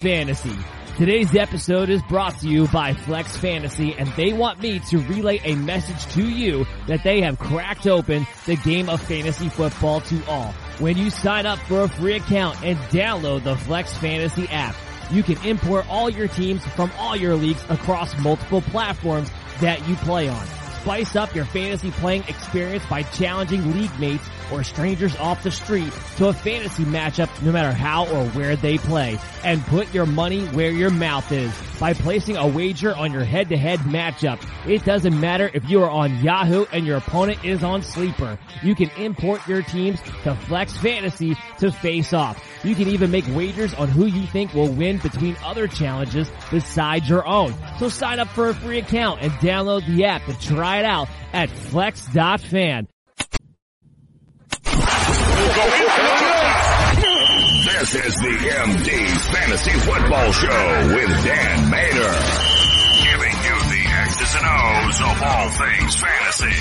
[0.00, 0.56] Fantasy.
[0.98, 5.40] Today's episode is brought to you by Flex Fantasy and they want me to relay
[5.44, 10.24] a message to you that they have cracked open the game of fantasy football to
[10.26, 10.52] all.
[10.78, 14.74] When you sign up for a free account and download the Flex Fantasy app,
[15.10, 19.96] you can import all your teams from all your leagues across multiple platforms that you
[19.96, 20.46] play on.
[20.82, 25.92] Spice up your fantasy playing experience by challenging league mates or strangers off the street
[26.16, 29.18] to a fantasy matchup no matter how or where they play.
[29.44, 33.80] And put your money where your mouth is by placing a wager on your head-to-head
[33.80, 34.40] matchup.
[34.68, 38.38] It doesn't matter if you are on Yahoo and your opponent is on Sleeper.
[38.62, 42.40] You can import your teams to Flex Fantasy to face off.
[42.64, 47.08] You can even make wagers on who you think will win between other challenges besides
[47.08, 47.54] your own.
[47.78, 51.08] So sign up for a free account and download the app to try it out
[51.32, 52.86] at flex.fan.
[57.82, 62.14] This is the MD's Fantasy Football Show with Dan Mater.
[63.02, 66.54] Giving you the X's and O's of all things fantasy.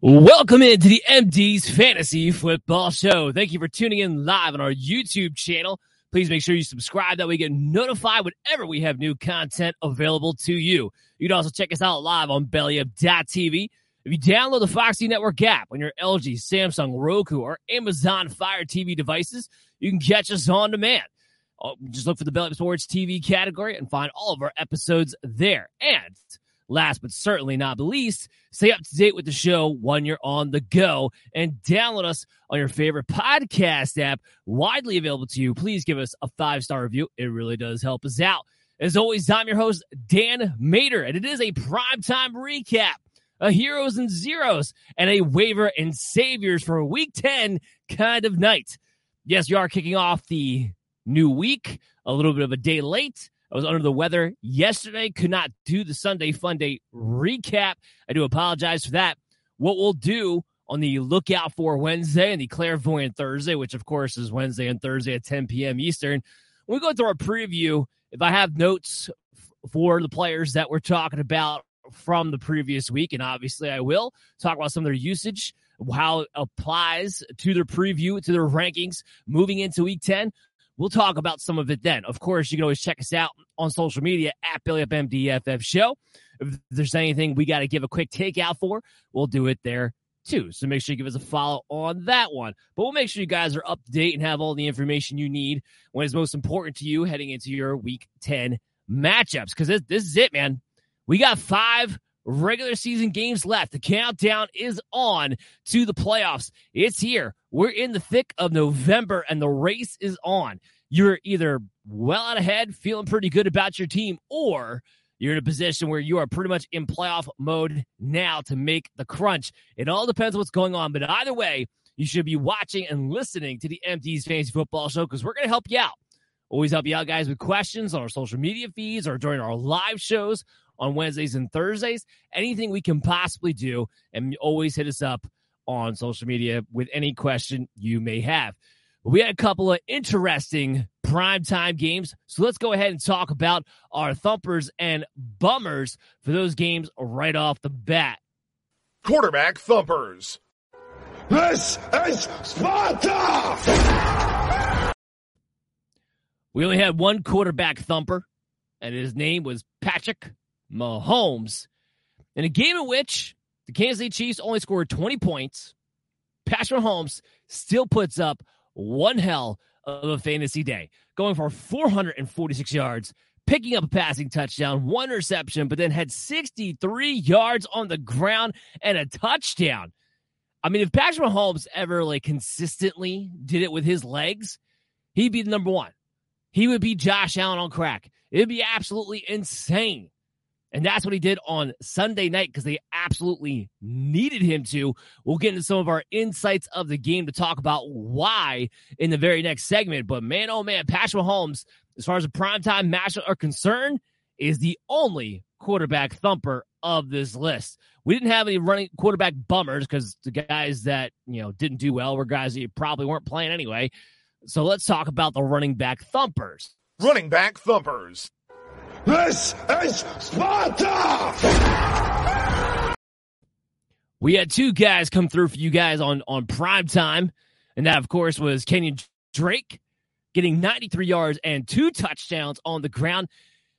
[0.00, 3.32] Welcome into the MD's Fantasy Football Show.
[3.32, 5.80] Thank you for tuning in live on our YouTube channel.
[6.12, 10.34] Please make sure you subscribe that you get notified whenever we have new content available
[10.34, 10.92] to you.
[11.18, 13.70] You can also check us out live on bellyup.tv.
[14.04, 18.64] If you download the Foxy Network app on your LG, Samsung, Roku, or Amazon Fire
[18.64, 21.04] TV devices, you can catch us on demand.
[21.62, 25.14] Uh, Just look for the Belly Sports TV category and find all of our episodes
[25.22, 25.68] there.
[25.82, 26.16] And
[26.68, 30.50] last but certainly not least, stay up to date with the show when you're on
[30.50, 35.52] the go and download us on your favorite podcast app, widely available to you.
[35.54, 37.08] Please give us a five star review.
[37.18, 38.46] It really does help us out.
[38.78, 42.94] As always, I'm your host, Dan Mater, and it is a primetime recap,
[43.40, 47.58] a heroes and zeros, and a waiver and saviors for a week 10
[47.88, 48.78] kind of night.
[49.24, 50.70] Yes, we are kicking off the
[51.06, 53.30] new week, a little bit of a day late.
[53.52, 57.74] I was under the weather yesterday, could not do the Sunday Fun Day recap.
[58.08, 59.18] I do apologize for that.
[59.56, 64.16] What we'll do on the lookout for Wednesday and the clairvoyant Thursday, which of course
[64.16, 65.80] is Wednesday and Thursday at 10 p.m.
[65.80, 66.22] Eastern,
[66.66, 69.10] when we go through our preview, if I have notes
[69.72, 74.12] for the players that we're talking about from the previous week, and obviously I will
[74.40, 75.54] talk about some of their usage,
[75.92, 80.32] how it applies to their preview, to their rankings moving into week 10.
[80.76, 82.04] We'll talk about some of it then.
[82.06, 85.62] Of course, you can always check us out on social media at Belly Up MDFF
[85.62, 85.96] Show.
[86.40, 88.82] If there's anything we got to give a quick takeout for,
[89.12, 89.92] we'll do it there
[90.24, 90.52] too.
[90.52, 92.54] So make sure you give us a follow on that one.
[92.76, 95.18] But we'll make sure you guys are up to date and have all the information
[95.18, 98.58] you need when it's most important to you heading into your week 10
[98.90, 99.50] matchups.
[99.50, 100.60] Because this, this is it, man.
[101.10, 103.72] We got five regular season games left.
[103.72, 105.34] The countdown is on
[105.64, 106.52] to the playoffs.
[106.72, 107.34] It's here.
[107.50, 110.60] We're in the thick of November and the race is on.
[110.88, 114.84] You're either well out ahead, feeling pretty good about your team, or
[115.18, 118.88] you're in a position where you are pretty much in playoff mode now to make
[118.94, 119.50] the crunch.
[119.76, 120.92] It all depends what's going on.
[120.92, 121.66] But either way,
[121.96, 125.46] you should be watching and listening to the MD's Fantasy Football Show because we're going
[125.46, 125.94] to help you out.
[126.50, 129.56] Always help you out, guys, with questions on our social media feeds or during our
[129.56, 130.44] live shows
[130.80, 132.04] on Wednesdays and Thursdays.
[132.34, 135.24] Anything we can possibly do, and always hit us up
[135.66, 138.56] on social media with any question you may have.
[139.04, 142.14] We had a couple of interesting primetime games.
[142.26, 147.36] So let's go ahead and talk about our thumpers and bummers for those games right
[147.36, 148.18] off the bat.
[149.04, 150.40] Quarterback thumpers.
[151.30, 153.56] This is Sparta!
[156.52, 158.24] We only had one quarterback thumper,
[158.80, 160.32] and his name was Patrick
[160.72, 161.66] Mahomes.
[162.36, 163.34] In a game in which
[163.66, 165.74] the Kansas City Chiefs only scored 20 points,
[166.46, 168.42] Patrick Mahomes still puts up
[168.74, 173.12] one hell of a fantasy day, going for 446 yards,
[173.46, 178.54] picking up a passing touchdown, one reception, but then had 63 yards on the ground
[178.82, 179.92] and a touchdown.
[180.62, 184.58] I mean, if Patrick Mahomes ever like consistently did it with his legs,
[185.14, 185.92] he'd be the number one.
[186.52, 188.10] He would be Josh Allen on crack.
[188.30, 190.10] It'd be absolutely insane.
[190.72, 194.94] And that's what he did on Sunday night because they absolutely needed him to.
[195.24, 198.68] We'll get into some of our insights of the game to talk about why
[198.98, 200.06] in the very next segment.
[200.06, 201.64] But man, oh man, Patrick Mahomes,
[201.98, 204.00] as far as a primetime matchup are concerned,
[204.38, 207.78] is the only quarterback thumper of this list.
[208.04, 211.92] We didn't have any running quarterback bummers because the guys that you know didn't do
[211.92, 213.90] well were guys that you probably weren't playing anyway.
[214.46, 216.74] So let's talk about the running back thumpers.
[217.00, 218.30] Running back thumpers.
[219.06, 221.34] This is Sparta!
[224.20, 227.32] We had two guys come through for you guys on on prime time,
[227.76, 228.98] and that of course was Kenyon
[229.32, 229.80] Drake
[230.34, 233.28] getting 93 yards and two touchdowns on the ground.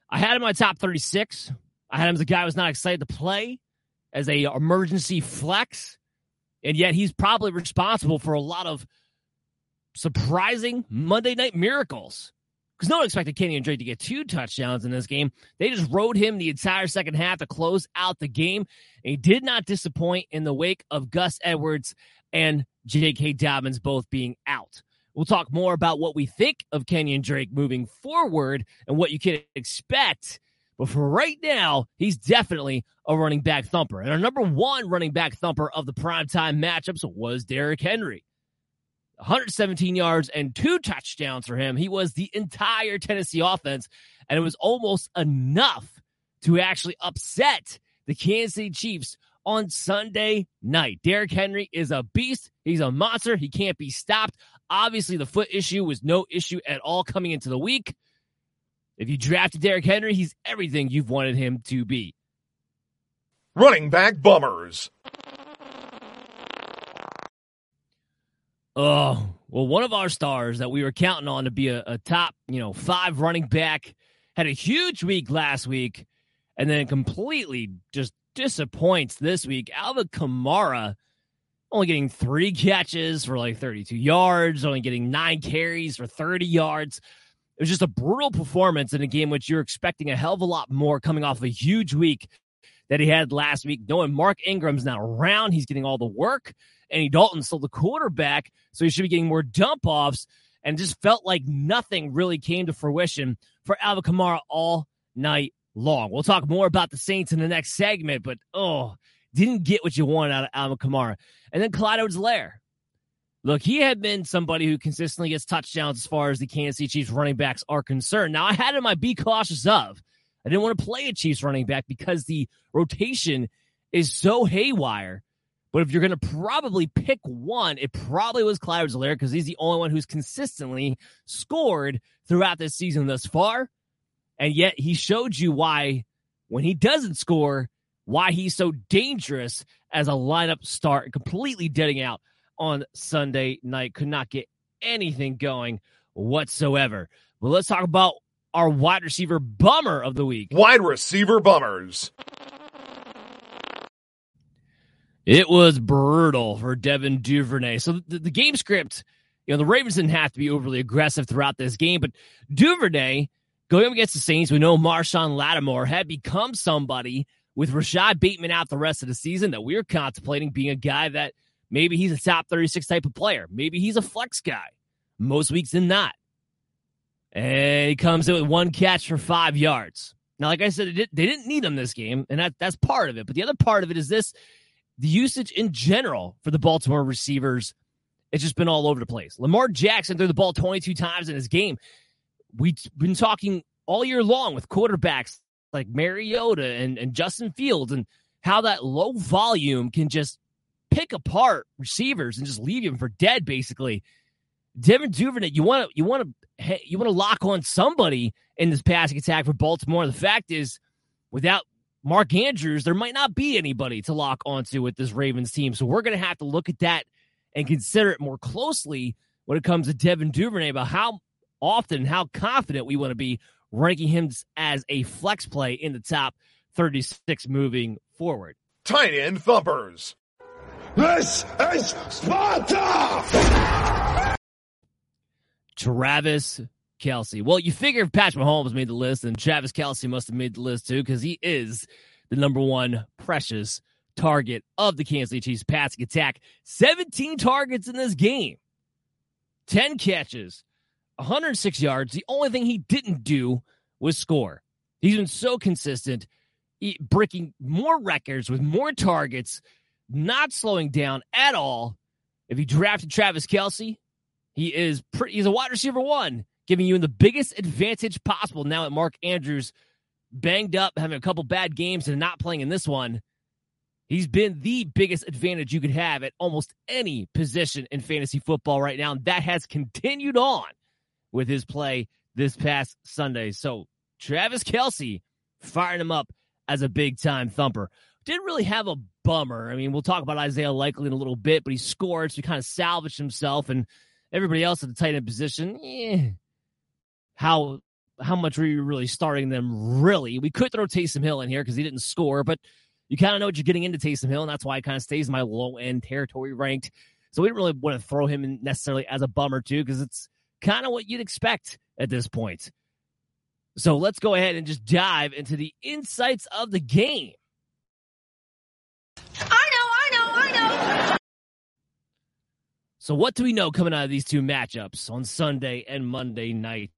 [0.10, 1.52] I had him my top 36.
[1.92, 3.60] I had him as a guy who was not excited to play
[4.12, 6.00] as a emergency flex,
[6.64, 8.88] and yet he's probably responsible for a lot of
[9.96, 12.34] surprising Monday night miracles
[12.82, 15.32] because no one expected Kenyon Drake to get two touchdowns in this game.
[15.60, 18.66] They just rode him the entire second half to close out the game.
[19.06, 21.94] And he did not disappoint in the wake of Gus Edwards
[22.34, 23.34] and J.K.
[23.34, 24.82] Dobbins both being out.
[25.14, 29.20] We'll talk more about what we think of Kenyon Drake moving forward and what you
[29.20, 30.40] can expect.
[30.80, 34.02] But for right now, he's definitely a running back thumper.
[34.02, 38.24] And our number one running back thumper of the primetime matchups was Derrick Henry.
[39.22, 41.78] 117 yards and two touchdowns for him.
[41.78, 43.88] He was the entire Tennessee offense,
[44.28, 46.02] and it was almost enough
[46.42, 47.78] to actually upset
[48.08, 51.02] the Kansas City Chiefs on Sunday night.
[51.04, 52.50] Derrick Henry is a beast.
[52.66, 53.36] He's a monster.
[53.36, 54.38] He can't be stopped.
[54.72, 57.94] Obviously, the foot issue was no issue at all coming into the week.
[58.98, 62.16] If you drafted Derrick Henry, he's everything you've wanted him to be.
[63.56, 64.90] Running back bummers.
[68.76, 71.98] Oh, well, one of our stars that we were counting on to be a, a,
[71.98, 73.94] top, you know, five running back
[74.36, 76.06] had a huge week last week
[76.58, 79.70] and then completely just disappoints this week.
[79.76, 80.96] Alvin Kamara
[81.72, 87.00] only getting three catches for like 32 yards, only getting nine carries for 30 yards.
[87.58, 90.42] It was just a brutal performance in a game which you're expecting a hell of
[90.42, 92.28] a lot more coming off a huge week
[92.92, 93.80] that he had last week.
[93.88, 96.54] Knowing Mark Ingram's not around, he's getting all the work.
[96.92, 100.28] Andy Dalton's still the quarterback, so he should be getting more dump offs.
[100.64, 104.86] And just felt like nothing really came to fruition for Alvin Kamara all
[105.16, 106.12] night long.
[106.12, 108.94] We'll talk more about the Saints in the next segment, but oh,
[109.34, 111.16] didn't get what you wanted out of Alvin Kamara.
[111.52, 112.52] And then Clyde Edwards-Helaire.
[113.44, 116.90] Look, he had been somebody who consistently gets touchdowns as far as the Kansas City
[116.90, 118.34] Chiefs running backs are concerned.
[118.34, 120.00] Now, I had him I be cautious of.
[120.46, 123.50] I didn't want to play a Chiefs running back because the rotation
[123.92, 125.24] is so haywire
[125.72, 129.46] but if you're going to probably pick one, it probably was Clyde Edwards-Helaire because he's
[129.46, 133.70] the only one who's consistently scored throughout this season thus far.
[134.38, 136.04] And yet he showed you why,
[136.50, 137.70] when he doesn't score,
[138.06, 139.64] why he's so dangerous
[139.94, 142.20] as a lineup start, and completely deading out
[142.58, 143.94] on Sunday night.
[143.94, 144.50] Could not get
[144.82, 145.80] anything going
[146.14, 147.08] whatsoever.
[147.40, 148.16] But let's talk about
[148.54, 150.50] our wide receiver bummer of the week.
[150.52, 152.12] Wide receiver bummers.
[155.26, 157.78] It was brutal for Devin Duvernay.
[157.78, 159.04] So the, the, game script,
[159.46, 162.12] you know, the Ravens didn't have to be overly aggressive throughout this game, but
[162.52, 163.28] Duvernay
[163.70, 168.52] going up against the Saints, we know Marshon Lattimore had become somebody with Rashad Bateman
[168.52, 171.34] out the rest of the season that we are contemplating being a guy that
[171.70, 173.48] maybe he's a top 36 type of player.
[173.50, 174.66] Maybe he's a flex guy.
[175.20, 176.16] Most weeks than not.
[177.32, 180.14] And he comes in with one catch for five yards.
[180.40, 183.18] Now, like I said, they didn't need him this game, and that, that's part of
[183.18, 183.28] it.
[183.28, 184.34] But the other part of it is this
[184.98, 187.74] the usage in general for the Baltimore receivers,
[188.32, 189.38] it's just been all over the place.
[189.40, 191.78] Lamar Jackson threw the ball 22 times in his game.
[192.58, 195.40] We've been talking all year long with quarterbacks
[195.74, 198.06] like Mariota and, and Justin Fields and
[198.42, 200.38] how that low volume can just
[200.90, 204.04] pick apart receivers and just leave them for dead, basically.
[204.80, 206.24] Devin Duvernay, you want to you want
[206.60, 210.06] to you want to lock on somebody in this passing attack for Baltimore.
[210.06, 210.80] The fact is,
[211.32, 211.64] without
[212.04, 215.74] Mark Andrews, there might not be anybody to lock onto with this Ravens team.
[215.74, 217.06] So we're going to have to look at that
[217.56, 221.20] and consider it more closely when it comes to Devin Duvernay about how
[221.60, 223.40] often, how confident we want to be
[223.72, 226.36] ranking him as a flex play in the top
[226.76, 228.56] 36 moving forward.
[228.84, 230.16] Tight end thumpers.
[230.96, 233.24] This is Sparta!
[235.78, 236.62] Travis
[237.02, 237.44] Kelce.
[237.44, 240.56] Well, you figure if Patrick Mahomes made the list, then Travis Kelce must have made
[240.56, 241.88] the list too, because he is
[242.30, 243.82] the number one precious
[244.16, 246.40] target of the Kansas City Chiefs passing attack.
[246.66, 248.58] 17 targets in this game,
[249.68, 250.64] 10 catches,
[251.16, 252.14] 106 yards.
[252.14, 253.64] The only thing he didn't do
[254.00, 254.62] was score.
[255.02, 256.28] He's been so consistent,
[257.00, 259.62] breaking more records with more targets,
[260.10, 261.98] not slowing down at all.
[262.50, 263.98] If you drafted Travis Kelce,
[264.54, 268.84] he is pretty, he's a wide receiver one, giving you the biggest advantage possible now
[268.84, 269.72] that Mark Andrews
[270.32, 273.22] banged up, having a couple bad games and not playing in this one.
[274.08, 278.82] He's been the biggest advantage you could have at almost any position in fantasy football
[278.82, 279.14] right now.
[279.14, 280.66] And that has continued on
[281.32, 283.52] with his play this past Sunday.
[283.52, 283.86] So
[284.20, 285.22] Travis Kelce
[285.62, 286.28] firing him up
[286.68, 287.90] as a big time thumper.
[288.26, 289.72] Didn't really have a bummer.
[289.72, 292.36] I mean, we'll talk about Isaiah Likely in a little bit, but he scored, so
[292.36, 293.70] he kind of salvaged himself.
[293.70, 293.88] And
[294.32, 296.30] everybody else at the tight end position, eh,
[297.36, 297.80] how
[298.22, 300.02] how much were you really starting them?
[300.02, 302.60] Really, we could throw Taysom Hill in here because he didn't score, but
[303.10, 304.96] you kind of know what you're getting into Taysom Hill, and that's why it kind
[304.96, 306.92] of stays in my low end territory ranked.
[307.32, 310.02] So we didn't really want to throw him in necessarily as a bummer too, because
[310.02, 310.30] it's
[310.62, 312.72] kind of what you'd expect at this point.
[313.78, 317.32] So let's go ahead and just dive into the insights of the game.
[319.40, 321.18] I know, I know, I know.
[323.04, 326.54] So, what do we know coming out of these two matchups on Sunday and Monday
[326.54, 326.92] night?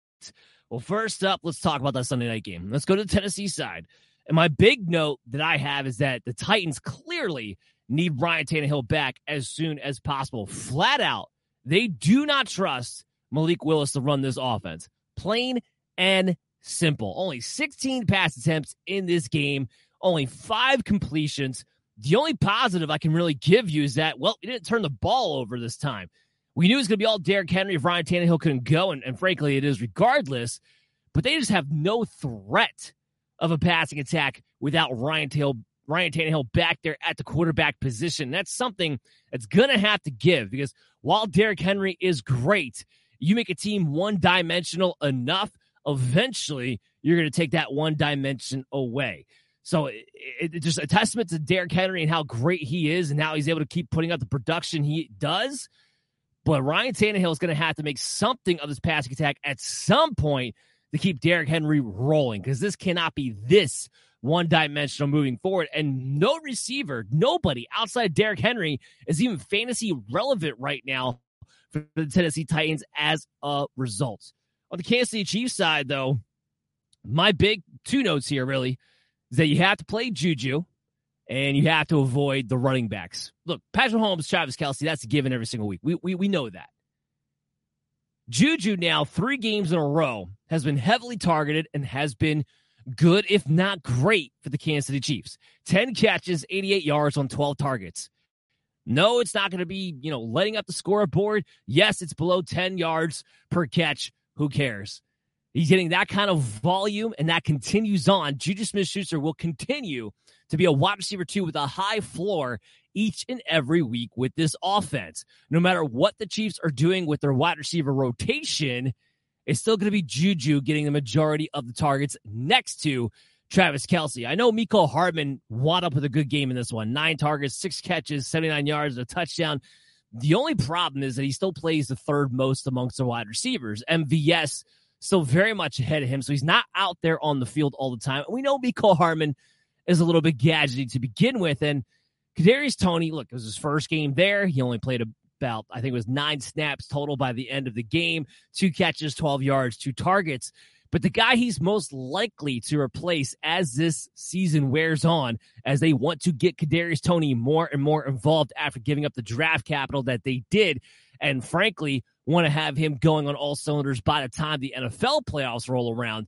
[0.69, 2.69] Well, first up, let's talk about that Sunday night game.
[2.69, 3.85] Let's go to the Tennessee side.
[4.27, 7.57] And my big note that I have is that the Titans clearly
[7.87, 10.45] need Ryan Tannehill back as soon as possible.
[10.45, 11.29] Flat out,
[11.63, 14.89] they do not trust Malik Willis to run this offense.
[15.15, 15.59] Plain
[15.97, 17.13] and simple.
[17.15, 19.69] Only 16 pass attempts in this game,
[20.01, 21.63] only five completions.
[21.97, 24.89] The only positive I can really give you is that, well, he didn't turn the
[24.89, 26.09] ball over this time.
[26.55, 28.91] We knew it was going to be all Derrick Henry if Ryan Tannehill couldn't go,
[28.91, 30.59] and, and frankly, it is regardless.
[31.13, 32.93] But they just have no threat
[33.39, 38.31] of a passing attack without Ryan Tannehill, Ryan Tannehill back there at the quarterback position.
[38.31, 38.99] That's something
[39.31, 42.85] that's going to have to give because while Derrick Henry is great,
[43.19, 45.51] you make a team one dimensional enough,
[45.85, 49.25] eventually you're going to take that one dimension away.
[49.63, 50.05] So it,
[50.39, 53.49] it, just a testament to Derrick Henry and how great he is and how he's
[53.49, 55.69] able to keep putting out the production he does.
[56.45, 59.61] But Ryan Tannehill is going to have to make something of this passing attack at
[59.61, 60.55] some point
[60.91, 63.87] to keep Derrick Henry rolling because this cannot be this
[64.19, 65.69] one dimensional moving forward.
[65.73, 71.21] And no receiver, nobody outside Derrick Henry is even fantasy relevant right now
[71.71, 74.33] for the Tennessee Titans as a result.
[74.71, 76.19] On the Kansas City Chiefs side, though,
[77.05, 78.77] my big two notes here really
[79.33, 80.63] is that you have to play Juju
[81.27, 83.31] and you have to avoid the running backs.
[83.47, 85.79] Look, Patrick Holmes, Travis Kelce, that's a given every single week.
[85.81, 86.69] We, we, we know that.
[88.29, 92.45] Juju now, three games in a row, has been heavily targeted and has been
[92.95, 95.39] good, if not great, for the Kansas City Chiefs.
[95.65, 98.09] 10 catches, 88 yards on 12 targets.
[98.85, 101.43] No, it's not going to be, you know, letting up the scoreboard.
[101.65, 104.11] Yes, it's below 10 yards per catch.
[104.35, 105.01] Who cares?
[105.53, 108.37] He's getting that kind of volume, and that continues on.
[108.37, 110.11] Juju Smith Schuster will continue
[110.49, 112.59] to be a wide receiver two with a high floor
[112.95, 115.25] each and every week with this offense.
[115.49, 118.93] No matter what the Chiefs are doing with their wide receiver rotation,
[119.45, 123.11] it's still going to be Juju getting the majority of the targets next to
[123.51, 124.27] Travis Kelce.
[124.27, 127.55] I know Mecole Hardman wound up with a good game in this one nine targets,
[127.55, 129.61] six catches, 79 yards, a touchdown.
[130.13, 133.83] The only problem is that he still plays the third most amongst the wide receivers.
[133.89, 134.63] MVS
[135.03, 136.21] still very much ahead of him.
[136.21, 138.23] So he's not out there on the field all the time.
[138.25, 139.35] And We know Mecole Hardman
[139.85, 141.61] is a little bit gadgety to begin with.
[141.61, 141.83] And
[142.39, 144.47] Kadarius Toney, look, it was his first game there.
[144.47, 145.03] He only played
[145.41, 148.71] about, I think it was nine snaps total by the end of the game, two
[148.71, 150.53] catches, 12 yards, two targets.
[150.89, 155.91] But the guy he's most likely to replace as this season wears on, as they
[155.91, 160.03] want to get Kadarius Toney more and more involved after giving up the draft capital
[160.03, 160.79] that they did,
[161.19, 165.23] and frankly, want to have him going on all cylinders by the time the NFL
[165.25, 166.27] playoffs roll around.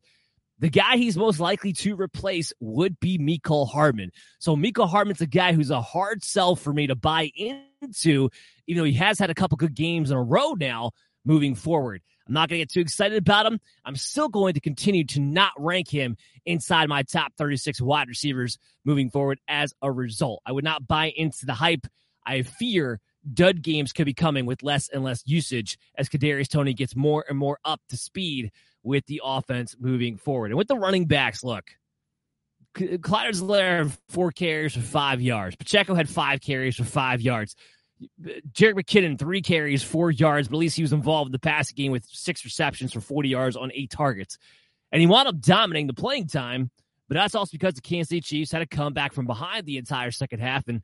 [0.59, 4.11] The guy he's most likely to replace would be Mecole Hardman.
[4.39, 8.29] So Mecole Hardman's a guy who's a hard sell for me to buy into,
[8.67, 10.91] even though he has had a couple good games in a row now.
[11.25, 12.01] moving forward.
[12.27, 13.59] I'm not going to get too excited about him.
[13.83, 18.57] I'm still going to continue to not rank him inside my top 36 wide receivers
[18.83, 20.41] moving forward as a result.
[20.45, 21.85] I would not buy into the hype.
[22.25, 22.99] I fear
[23.33, 27.25] dud games could be coming with less and less usage as Kadarius Toney gets more
[27.27, 28.51] and more up to speed
[28.83, 30.51] with the offense moving forward.
[30.51, 31.71] And with the running backs, look,
[33.01, 35.55] Clyde Lair four carries for five yards.
[35.55, 37.55] Pacheco had five carries for five yards.
[38.21, 41.75] Jerick McKinnon, three carries, four yards, but at least he was involved in the passing
[41.75, 44.37] game with six receptions for 40 yards on eight targets.
[44.91, 46.69] And he wound up dominating the playing time,
[47.07, 49.77] but that's also because the Kansas City Chiefs had to come back from behind the
[49.77, 50.81] entire second half, and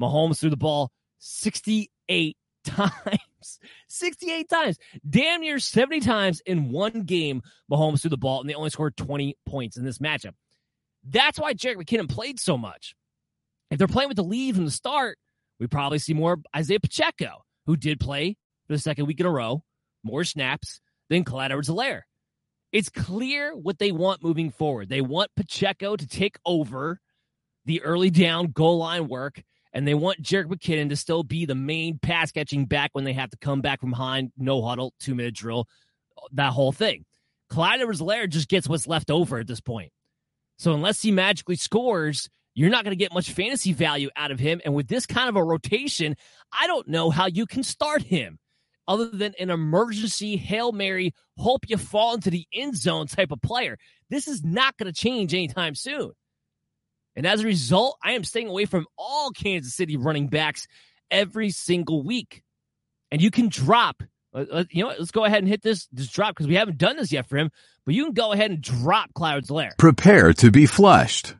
[0.00, 3.58] Mahomes threw the ball 68 times.
[3.88, 4.78] 68 times.
[5.08, 8.96] Damn near 70 times in one game, Mahomes threw the ball, and they only scored
[8.96, 10.34] 20 points in this matchup.
[11.04, 12.94] That's why Jerick McKinnon played so much.
[13.70, 15.18] If they're playing with the lead from the start,
[15.60, 19.30] we probably see more Isaiah Pacheco, who did play for the second week in a
[19.30, 19.62] row,
[20.02, 22.02] more snaps than Clyde Edwards Helaire.
[22.72, 24.88] It's clear what they want moving forward.
[24.88, 27.00] They want Pacheco to take over
[27.64, 31.54] the early down goal line work, and they want Jerick McKinnon to still be the
[31.54, 35.14] main pass catching back when they have to come back from behind, no huddle, two
[35.14, 35.66] minute drill,
[36.32, 37.04] that whole thing.
[37.48, 39.90] Clyde Edwards Helaire just gets what's left over at this point.
[40.58, 44.40] So unless he magically scores, you're not going to get much fantasy value out of
[44.40, 44.60] him.
[44.64, 46.16] And with this kind of a rotation,
[46.52, 48.38] I don't know how you can start him
[48.88, 53.40] other than an emergency Hail Mary, hope you fall into the end zone type of
[53.42, 53.76] player.
[54.08, 56.12] This is not going to change anytime soon.
[57.18, 60.68] And as a result, I am staying away from all Kansas City running backs
[61.10, 62.44] every single week.
[63.10, 65.88] And you can drop, uh, uh you know what, let's go ahead and hit this,
[65.88, 67.50] this drop because we haven't done this yet for him,
[67.84, 69.72] but you can go ahead and drop Clouds Lair.
[69.78, 71.34] Prepare to be flushed.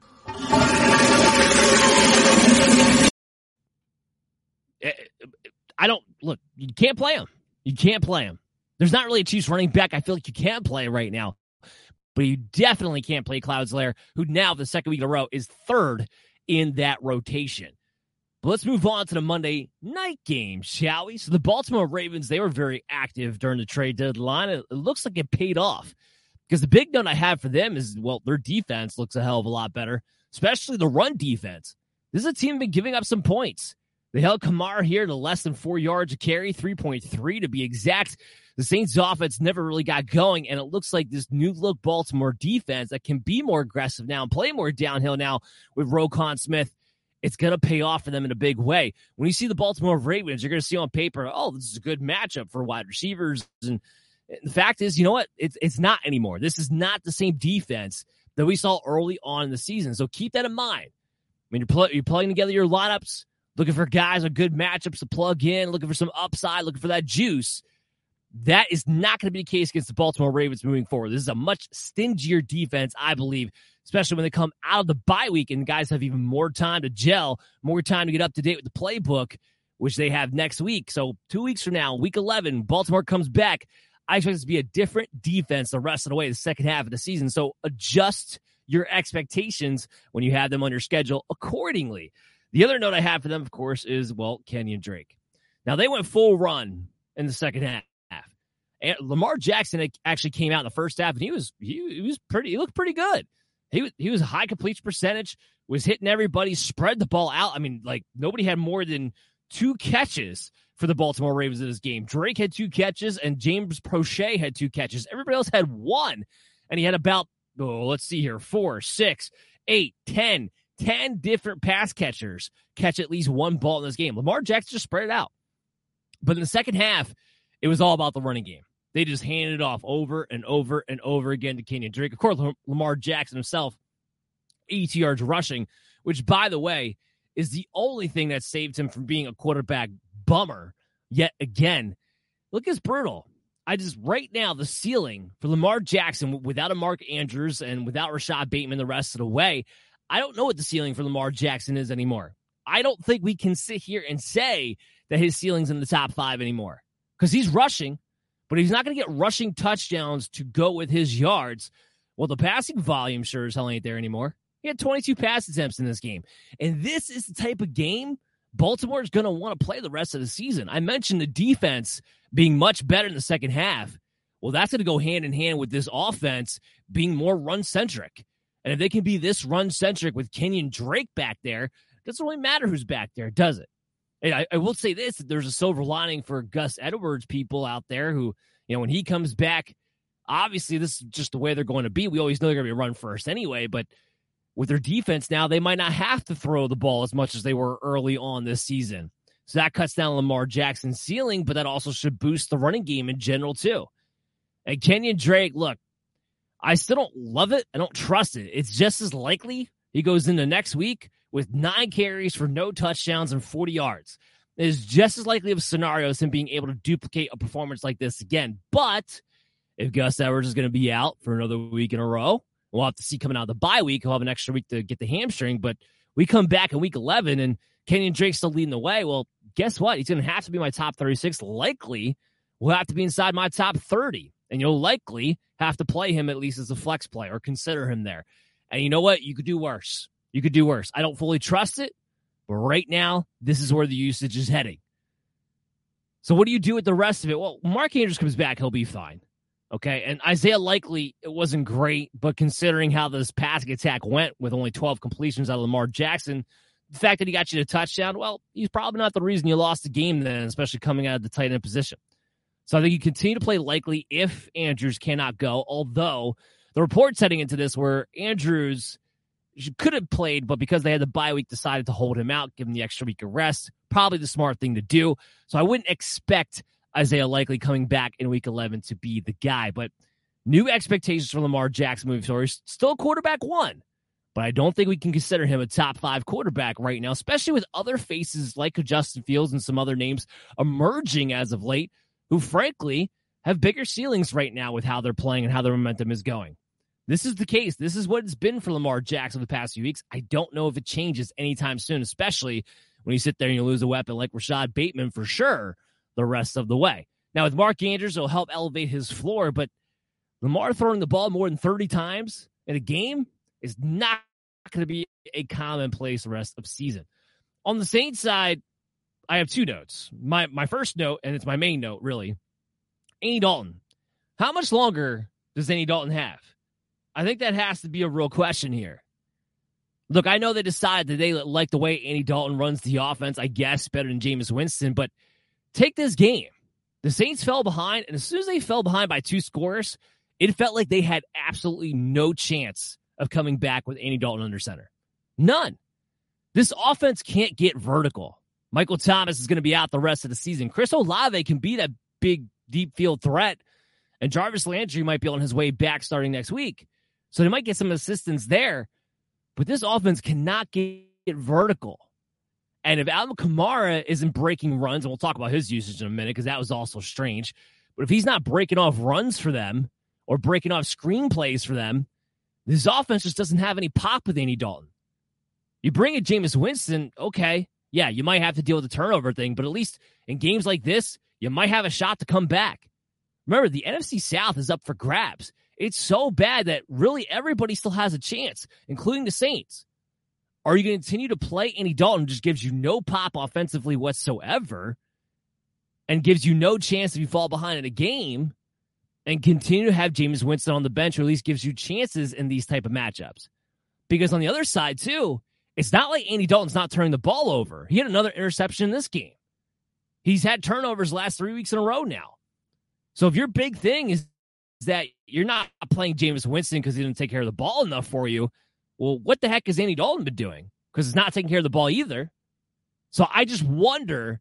[4.82, 4.92] Eh,
[5.78, 6.40] I don't look.
[6.56, 7.28] You can't play him.
[7.62, 8.40] You can't play him.
[8.80, 9.94] There's not really a Chiefs running back.
[9.94, 11.36] I feel like you can play right now,
[12.18, 15.28] but you definitely can't play Clouds Lair, who now the second week in a row
[15.30, 16.08] is third
[16.48, 17.68] in that rotation.
[18.42, 21.16] But let's move on to the Monday night game, shall we?
[21.18, 24.48] So the Baltimore Ravens, they were very active during the trade deadline.
[24.48, 25.94] It, looks like it paid off
[26.48, 29.38] because the big note I have for them is, well, their defense looks a hell
[29.38, 31.76] of a lot better, especially the run defense.
[32.12, 33.76] This is a team been giving up some points.
[34.12, 38.16] They held Kamara here to less than four yards a carry, 3.3 to be exact.
[38.56, 42.32] The Saints offense never really got going, and it looks like this new look Baltimore
[42.32, 45.40] defense that can be more aggressive now and play more downhill now
[45.76, 46.74] with Roquan Smith.
[47.22, 48.94] It's going to pay off for them in a big way.
[49.16, 51.76] When you see the Baltimore Ravens, you're going to see on paper, oh, this is
[51.76, 53.46] a good matchup for wide receivers.
[53.62, 53.80] And
[54.42, 55.28] the fact is, you know what?
[55.36, 56.38] It's, it's not anymore.
[56.38, 58.04] This is not the same defense
[58.36, 59.94] that we saw early on in the season.
[59.94, 60.90] So keep that in mind.
[61.50, 63.24] When you're, pl- you're plugging together your lineups,
[63.58, 66.88] looking for guys with good matchups to plug in, looking for some upside, looking for
[66.88, 67.62] that juice.
[68.44, 71.10] That is not going to be the case against the Baltimore Ravens moving forward.
[71.10, 73.50] This is a much stingier defense, I believe,
[73.84, 76.82] especially when they come out of the bye week and guys have even more time
[76.82, 79.36] to gel, more time to get up to date with the playbook,
[79.78, 80.90] which they have next week.
[80.90, 83.66] So, two weeks from now, week 11, Baltimore comes back.
[84.06, 86.66] I expect this to be a different defense the rest of the way, the second
[86.66, 87.30] half of the season.
[87.30, 92.12] So, adjust your expectations when you have them on your schedule accordingly.
[92.52, 95.16] The other note I have for them, of course, is well, Kenyon Drake.
[95.66, 97.82] Now they went full run in the second half.
[98.80, 102.00] And Lamar Jackson actually came out in the first half, and he was he, he
[102.00, 102.50] was pretty.
[102.50, 103.26] He looked pretty good.
[103.70, 107.52] He was he was high completion percentage, was hitting everybody, spread the ball out.
[107.54, 109.12] I mean, like nobody had more than
[109.50, 112.04] two catches for the Baltimore Ravens in this game.
[112.04, 115.08] Drake had two catches, and James Proche had two catches.
[115.10, 116.24] Everybody else had one,
[116.70, 117.26] and he had about
[117.60, 119.32] oh, let's see here, four, six,
[119.66, 124.16] eight, ten, 10 different pass catchers catch at least one ball in this game.
[124.16, 125.32] Lamar Jackson just spread it out.
[126.22, 127.12] But in the second half,
[127.60, 128.62] it was all about the running game.
[128.94, 132.12] They just handed it off over and over and over again to Kenyon Drake.
[132.12, 133.76] Of course, Lamar Jackson himself,
[134.68, 135.66] 80 yards rushing,
[136.02, 136.96] which, by the way,
[137.36, 139.90] is the only thing that saved him from being a quarterback
[140.24, 140.74] bummer
[141.10, 141.96] yet again.
[142.50, 143.26] Look, it's brutal.
[143.66, 148.10] I just right now the ceiling for Lamar Jackson without a Mark Andrews and without
[148.10, 149.66] Rashad Bateman the rest of the way.
[150.10, 152.34] I don't know what the ceiling for Lamar Jackson is anymore.
[152.66, 154.76] I don't think we can sit here and say
[155.10, 156.82] that his ceiling's in the top five anymore
[157.18, 157.98] because he's rushing,
[158.48, 161.70] but he's not going to get rushing touchdowns to go with his yards.
[162.16, 164.34] Well, the passing volume sure as hell ain't there anymore.
[164.62, 166.24] He had 22 pass attempts in this game.
[166.60, 168.18] And this is the type of game
[168.54, 170.68] Baltimore is going to want to play the rest of the season.
[170.68, 172.00] I mentioned the defense
[172.32, 173.96] being much better in the second half.
[174.40, 178.24] Well, that's going to go hand in hand with this offense being more run centric.
[178.68, 181.70] And if they can be this run centric with Kenyon Drake back there,
[182.04, 183.68] doesn't really matter who's back there, does it?
[184.20, 187.84] And I, I will say this: there's a silver lining for Gus Edwards people out
[187.88, 188.34] there who,
[188.66, 189.72] you know, when he comes back,
[190.28, 192.08] obviously this is just the way they're going to be.
[192.08, 193.86] We always know they're going to be run first anyway, but
[194.54, 197.44] with their defense now, they might not have to throw the ball as much as
[197.44, 199.10] they were early on this season.
[199.46, 203.08] So that cuts down Lamar Jackson's ceiling, but that also should boost the running game
[203.08, 203.86] in general too.
[204.66, 205.78] And Kenyon Drake, look,
[206.60, 207.64] I still don't love it.
[207.72, 208.50] I don't trust it.
[208.52, 213.32] It's just as likely he goes into next week with nine carries for no touchdowns
[213.32, 214.18] and 40 yards.
[214.56, 217.36] It is just as likely of a scenario as him being able to duplicate a
[217.36, 218.58] performance like this again.
[218.72, 219.20] But
[219.76, 222.42] if Gus Edwards is going to be out for another week in a row,
[222.72, 224.02] we'll have to see coming out of the bye week.
[224.02, 225.58] He'll have an extra week to get the hamstring.
[225.58, 225.76] But
[226.16, 229.04] we come back in week 11 and Kenyon Drake's still leading the way.
[229.04, 229.98] Well, guess what?
[229.98, 231.40] He's going to have to be my top 36.
[231.40, 232.16] Likely
[232.58, 234.32] will have to be inside my top 30.
[234.50, 237.90] And you'll likely have to play him at least as a flex play or consider
[237.90, 238.24] him there.
[238.70, 239.22] And you know what?
[239.22, 240.08] You could do worse.
[240.32, 240.90] You could do worse.
[240.94, 241.92] I don't fully trust it,
[242.46, 244.78] but right now, this is where the usage is heading.
[246.22, 247.38] So what do you do with the rest of it?
[247.38, 249.22] Well, Mark Andrews comes back, he'll be fine.
[249.72, 250.02] Okay.
[250.06, 254.70] And Isaiah Likely, it wasn't great, but considering how this passing attack went with only
[254.70, 256.44] 12 completions out of Lamar Jackson,
[256.90, 259.56] the fact that he got you to touchdown, well, he's probably not the reason you
[259.56, 261.98] lost the game then, especially coming out of the tight end position.
[262.68, 266.36] So I think you continue to play Likely if Andrews cannot go, although
[266.74, 268.98] the reports heading into this were Andrews
[269.78, 272.54] could have played, but because they had the bye week, decided to hold him out,
[272.56, 273.70] give him the extra week of rest.
[273.88, 275.16] Probably the smart thing to do.
[275.46, 276.62] So I wouldn't expect
[276.94, 279.70] Isaiah Likely coming back in week 11 to be the guy.
[279.70, 279.90] But
[280.44, 282.50] new expectations for Lamar Jackson moving forward.
[282.66, 283.82] Still quarterback one,
[284.34, 287.54] but I don't think we can consider him a top five quarterback right now, especially
[287.54, 290.26] with other faces like Justin Fields and some other names
[290.58, 291.90] emerging as of late,
[292.30, 293.10] who frankly
[293.44, 296.56] have bigger ceilings right now with how they're playing and how their momentum is going.
[297.06, 297.76] This is the case.
[297.76, 300.02] This is what it's been for Lamar Jackson the past few weeks.
[300.12, 302.64] I don't know if it changes anytime soon, especially
[303.04, 305.76] when you sit there and you lose a weapon like Rashad Bateman for sure
[306.16, 307.06] the rest of the way.
[307.34, 309.70] Now, with Mark Andrews, it'll help elevate his floor, but
[310.42, 313.26] Lamar throwing the ball more than 30 times in a game
[313.62, 314.20] is not
[314.70, 317.06] going to be a commonplace rest of season.
[317.64, 318.62] On the Saints side,
[319.28, 320.10] I have two notes.
[320.18, 322.36] My my first note, and it's my main note, really.
[323.22, 323.80] Andy Dalton.
[324.38, 326.38] How much longer does Andy Dalton have?
[327.14, 329.02] I think that has to be a real question here.
[330.10, 333.38] Look, I know they decided that they like the way Andy Dalton runs the offense,
[333.38, 335.10] I guess, better than Jameis Winston, but
[335.74, 336.48] take this game.
[337.02, 339.98] The Saints fell behind, and as soon as they fell behind by two scores,
[340.38, 344.58] it felt like they had absolutely no chance of coming back with Andy Dalton under
[344.58, 344.90] center.
[345.36, 345.76] None.
[346.54, 348.37] This offense can't get vertical.
[348.70, 350.68] Michael Thomas is going to be out the rest of the season.
[350.68, 353.58] Chris Olave can be that big, deep field threat,
[354.20, 356.86] and Jarvis Landry might be on his way back starting next week.
[357.30, 358.88] So they might get some assistance there.
[359.56, 361.98] But this offense cannot get vertical.
[362.84, 366.10] And if Alvin Kamara isn't breaking runs, and we'll talk about his usage in a
[366.10, 367.54] minute because that was also strange.
[367.96, 369.90] But if he's not breaking off runs for them
[370.26, 372.06] or breaking off screenplays for them,
[372.66, 374.88] this offense just doesn't have any pop with Andy Dalton.
[375.82, 379.32] You bring in Jameis Winston, okay, yeah, you might have to deal with the turnover
[379.32, 382.46] thing, but at least in games like this, you might have a shot to come
[382.46, 382.88] back.
[383.46, 385.52] Remember, the NFC South is up for grabs.
[385.76, 389.86] It's so bad that really everybody still has a chance, including the Saints.
[390.64, 393.96] Are you going to continue to play Andy Dalton, just gives you no pop offensively
[393.96, 394.96] whatsoever,
[396.08, 398.52] and gives you no chance if you fall behind in a game,
[399.24, 402.32] and continue to have Jameis Winston on the bench, or at least gives you chances
[402.32, 403.48] in these type of matchups?
[404.10, 405.40] Because on the other side, too,
[405.78, 407.86] it's not like Andy Dalton's not turning the ball over.
[407.88, 409.30] He had another interception in this game.
[410.24, 412.34] He's had turnovers last three weeks in a row now.
[413.14, 414.26] So if your big thing is
[414.86, 418.08] that you're not playing Jameis Winston because he didn't take care of the ball enough
[418.08, 418.50] for you.
[418.98, 420.72] Well, what the heck has Andy Dalton been doing?
[420.92, 422.28] Because he's not taking care of the ball either.
[423.12, 424.40] So I just wonder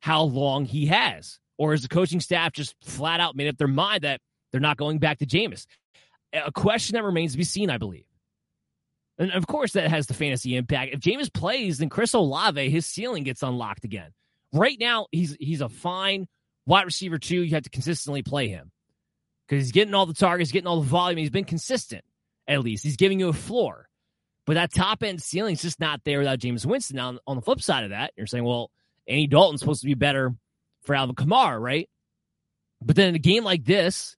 [0.00, 1.38] how long he has.
[1.56, 4.20] Or is the coaching staff just flat out made up their mind that
[4.52, 5.66] they're not going back to Jameis?
[6.34, 8.04] A question that remains to be seen, I believe.
[9.18, 10.94] And of course, that has the fantasy impact.
[10.94, 14.12] If Jameis plays, then Chris Olave, his ceiling gets unlocked again.
[14.52, 16.26] Right now, he's he's a fine
[16.66, 17.42] wide receiver too.
[17.42, 18.70] You have to consistently play him
[19.46, 21.18] because he's getting all the targets, getting all the volume.
[21.18, 22.04] He's been consistent,
[22.48, 22.84] at least.
[22.84, 23.88] He's giving you a floor.
[24.46, 26.96] But that top end ceiling is just not there without Jameis Winston.
[26.96, 28.70] Now, on the flip side of that, you're saying, well,
[29.08, 30.34] Andy Dalton's supposed to be better
[30.82, 31.88] for Alvin Kamara, right?
[32.82, 34.16] But then in a game like this,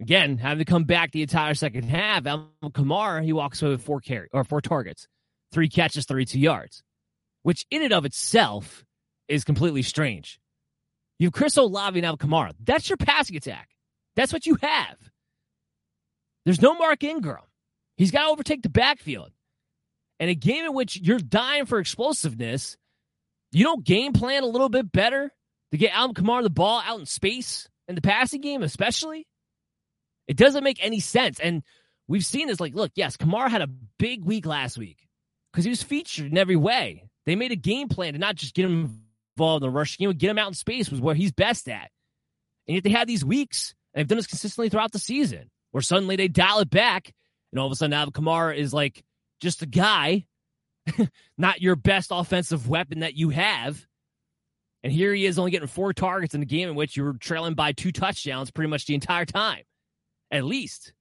[0.00, 3.82] again, having to come back the entire second half, Alvin Kamara, he walks away with
[3.82, 5.06] four carry or four targets,
[5.52, 6.82] three catches, 32 yards,
[7.42, 8.84] which in and of itself
[9.28, 10.38] is completely strange.
[11.18, 12.52] You have Chris Olave and Alvin Kamara.
[12.62, 13.70] That's your passing attack.
[14.16, 14.96] That's what you have.
[16.44, 17.42] There's no Mark Ingram.
[17.96, 19.30] He's got to overtake the backfield.
[20.20, 22.76] And a game in which you're dying for explosiveness,
[23.52, 25.32] You don't game plan a little bit better
[25.72, 29.26] to get Alvin Kamara the ball out in space in the passing game, especially?
[30.28, 31.40] It doesn't make any sense.
[31.40, 31.64] And
[32.06, 32.60] we've seen this.
[32.60, 35.08] Like, look, yes, Kamara had a big week last week
[35.52, 37.08] because he was featured in every way.
[37.26, 39.02] They made a game plan to not just get him
[39.36, 41.90] involved in the rush game, get him out in space was where he's best at.
[42.66, 45.82] And yet they had these weeks, and they've done this consistently throughout the season, where
[45.82, 47.12] suddenly they dial it back,
[47.52, 49.02] and all of a sudden Alvin Kamara is like
[49.40, 50.26] just a guy,
[51.38, 53.86] not your best offensive weapon that you have.
[54.82, 57.14] And here he is only getting four targets in the game in which you were
[57.14, 59.62] trailing by two touchdowns pretty much the entire time,
[60.30, 60.92] at least.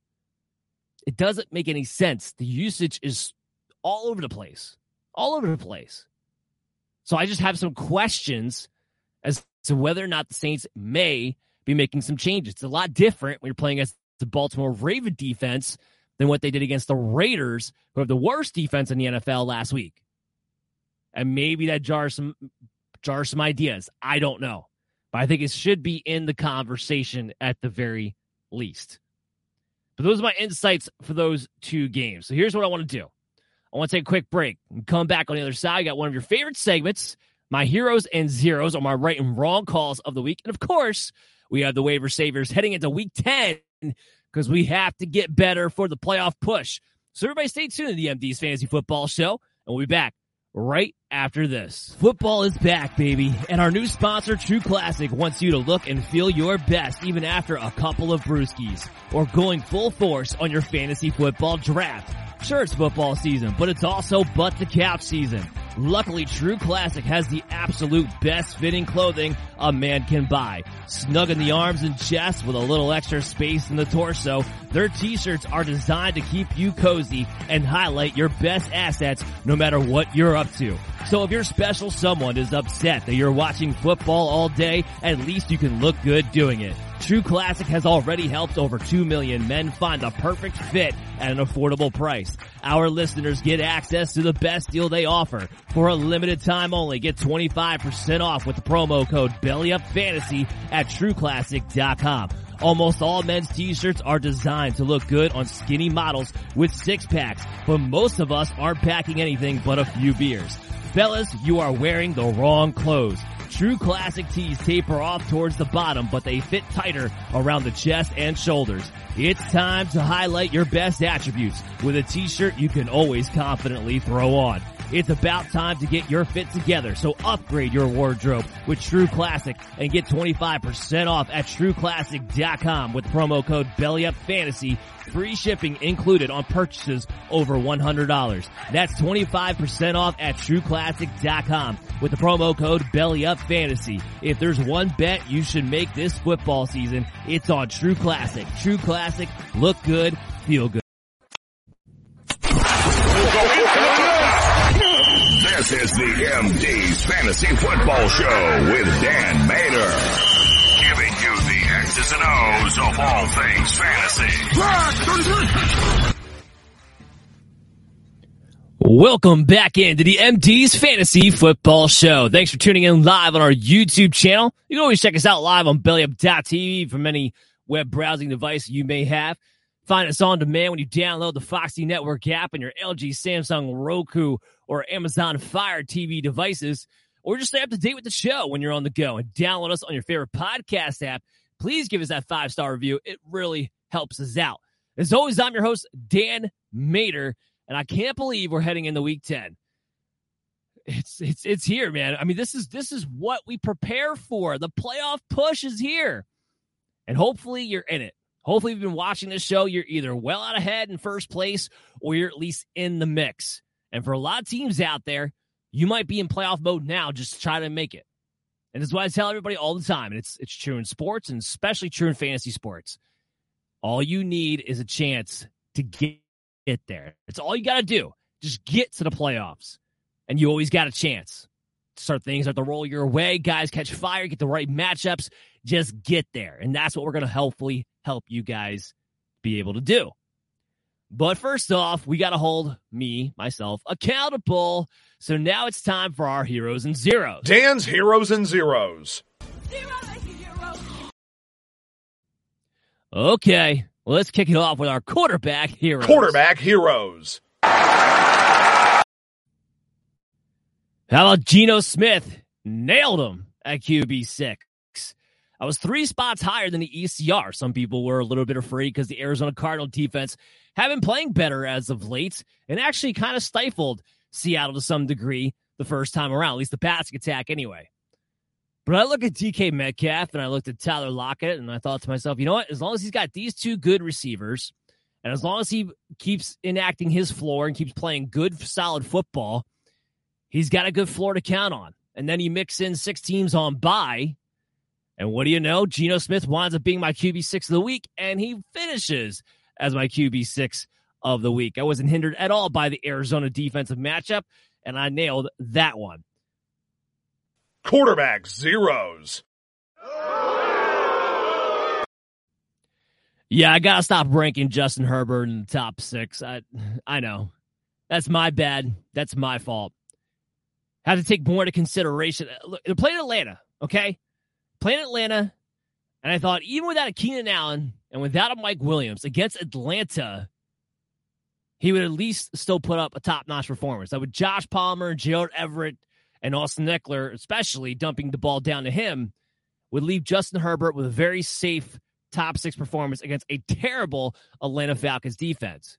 [1.05, 2.33] It doesn't make any sense.
[2.37, 3.33] The usage is
[3.81, 4.75] all over the place,
[5.13, 6.05] all over the place.
[7.03, 8.67] So I just have some questions
[9.23, 12.55] as to whether or not the Saints may be making some changes.
[12.55, 15.77] It's a lot different when you're playing against the Baltimore Raven defense
[16.17, 19.45] than what they did against the Raiders, who have the worst defense in the NFL
[19.45, 19.93] last week.
[21.13, 22.35] And maybe that jars some
[23.01, 23.89] jars some ideas.
[24.01, 24.67] I don't know.
[25.11, 28.15] But I think it should be in the conversation at the very
[28.51, 28.99] least.
[29.97, 32.27] But those are my insights for those two games.
[32.27, 33.07] So here's what I want to do.
[33.73, 35.79] I want to take a quick break and come back on the other side.
[35.79, 37.17] I got one of your favorite segments,
[37.49, 40.39] my heroes and zeros, or my right and wrong calls of the week.
[40.45, 41.11] And of course,
[41.49, 43.57] we have the waiver savers heading into week 10
[44.31, 46.79] because we have to get better for the playoff push.
[47.13, 49.31] So everybody stay tuned to the MD's Fantasy Football Show,
[49.65, 50.13] and we'll be back
[50.57, 51.95] right after this.
[51.99, 56.03] Football is back, baby, and our new sponsor, True Classic, wants you to look and
[56.03, 60.61] feel your best even after a couple of brewskis or going full force on your
[60.61, 62.43] fantasy football draft.
[62.43, 65.45] Sure, it's football season, but it's also butt to cap season.
[65.77, 70.63] Luckily, True Classic has the absolute best fitting clothing a man can buy.
[70.87, 74.89] Snug in the arms and chest with a little extra space in the torso, their
[74.89, 80.15] t-shirts are designed to keep you cozy and highlight your best assets no matter what
[80.15, 80.77] you're up to.
[81.07, 85.51] So if your special someone is upset that you're watching football all day, at least
[85.51, 86.75] you can look good doing it.
[86.99, 91.37] True Classic has already helped over 2 million men find the perfect fit at an
[91.37, 92.35] affordable price.
[92.63, 95.47] Our listeners get access to the best deal they offer.
[95.73, 102.29] For a limited time only, get 25% off with the promo code BELLYUPFANTASY at TrueClassic.com.
[102.61, 107.43] Almost all men's t-shirts are designed to look good on skinny models with six packs,
[107.67, 110.55] but most of us aren't packing anything but a few beers.
[110.93, 113.19] Fellas, you are wearing the wrong clothes.
[113.51, 118.11] True classic tees taper off towards the bottom, but they fit tighter around the chest
[118.17, 118.91] and shoulders.
[119.15, 124.35] It's time to highlight your best attributes with a t-shirt you can always confidently throw
[124.35, 124.61] on.
[124.89, 129.57] It's about time to get your fit together, so upgrade your wardrobe with True Classic
[129.77, 134.77] and get 25% off at trueclassic.com with promo code BELLYUPFANTASY.
[135.11, 138.49] Free shipping included on purchases over $100.
[138.71, 144.01] That's 25% off at trueclassic.com with the promo code BELLYUPFANTASY.
[144.21, 148.47] If there's one bet you should make this football season, it's on True Classic.
[148.61, 150.81] True Classic, look good, feel good.
[155.57, 159.89] This is the MD's Fantasy Football Show with Dan Mater.
[160.79, 164.31] Giving you the X's and O's of all things fantasy.
[168.79, 172.29] Welcome back into the MD's Fantasy Football Show.
[172.29, 174.53] Thanks for tuning in live on our YouTube channel.
[174.69, 177.33] You can always check us out live on bellyup.tv from any
[177.67, 179.35] web browsing device you may have.
[179.85, 183.71] Find us on demand when you download the Foxy Network app on your LG, Samsung,
[183.73, 186.87] Roku, or Amazon Fire TV devices,
[187.23, 189.29] or just stay up to date with the show when you're on the go and
[189.33, 191.23] download us on your favorite podcast app.
[191.59, 192.99] Please give us that five star review.
[193.03, 194.59] It really helps us out.
[194.97, 197.35] As always, I'm your host, Dan Mater,
[197.67, 199.55] and I can't believe we're heading into week 10.
[200.85, 202.15] It's it's it's here, man.
[202.17, 204.57] I mean, this is this is what we prepare for.
[204.57, 206.25] The playoff push is here.
[207.07, 208.13] And hopefully you're in it.
[208.41, 209.65] Hopefully, you've been watching this show.
[209.65, 213.61] You're either well out ahead in first place or you're at least in the mix.
[213.91, 215.31] And for a lot of teams out there,
[215.71, 218.05] you might be in playoff mode now just to try to make it.
[218.73, 220.11] And this is why I tell everybody all the time.
[220.11, 222.99] And it's it's true in sports and especially true in fantasy sports.
[223.81, 226.19] All you need is a chance to get
[226.65, 227.15] it there.
[227.27, 228.13] It's all you got to do.
[228.41, 229.77] Just get to the playoffs.
[230.27, 231.47] And you always got a chance.
[231.95, 233.39] Start things start to roll your way.
[233.39, 235.29] Guys catch fire, get the right matchups.
[235.65, 236.57] Just get there.
[236.61, 238.93] And that's what we're going to hopefully help you guys
[239.41, 240.11] be able to do.
[241.09, 244.89] But first off, we got to hold me, myself, accountable.
[245.19, 247.43] So now it's time for our heroes and zeros.
[247.43, 249.23] Dan's Heroes and Zeros.
[253.13, 256.05] Okay, well, let's kick it off with our quarterback heroes.
[256.05, 257.41] Quarterback Heroes.
[257.63, 259.01] How
[261.09, 262.37] about Geno Smith?
[262.65, 264.57] Nailed him at QB6.
[265.59, 267.53] I was three spots higher than the ECR.
[267.53, 270.37] Some people were a little bit afraid because the Arizona Cardinal defense
[270.75, 275.07] have been playing better as of late and actually kind of stifled Seattle to some
[275.07, 277.89] degree the first time around, at least the passing attack anyway.
[278.85, 282.03] But I look at DK Metcalf and I looked at Tyler Lockett and I thought
[282.03, 282.71] to myself, you know what?
[282.71, 284.71] As long as he's got these two good receivers
[285.23, 285.89] and as long as he
[286.19, 289.65] keeps enacting his floor and keeps playing good, solid football,
[290.49, 291.93] he's got a good floor to count on.
[292.15, 294.35] And then you mix in six teams on bye.
[295.17, 295.85] And what do you know?
[295.85, 299.41] Geno Smith winds up being my QB6 of the week, and he finishes
[299.79, 300.85] as my QB6
[301.23, 301.77] of the week.
[301.77, 304.43] I wasn't hindered at all by the Arizona defensive matchup,
[304.85, 306.23] and I nailed that one.
[307.83, 309.43] Quarterback zeros.
[313.49, 316.43] Yeah, I gotta stop ranking Justin Herbert in the top six.
[316.43, 316.61] I
[317.05, 317.51] I know.
[318.09, 318.95] That's my bad.
[319.13, 319.93] That's my fault.
[321.05, 322.49] Have to take more into consideration.
[322.65, 324.17] Look, they're playing Atlanta, okay?
[324.79, 325.53] Playing Atlanta,
[326.23, 330.49] and I thought even without a Keenan Allen and without a Mike Williams against Atlanta,
[331.79, 334.11] he would at least still put up a top-notch performance.
[334.11, 335.97] That with Josh Palmer, Gerald Everett,
[336.41, 339.33] and Austin Ekeler, especially dumping the ball down to him,
[339.91, 341.99] would leave Justin Herbert with a very safe
[342.31, 345.97] top six performance against a terrible Atlanta Falcons defense.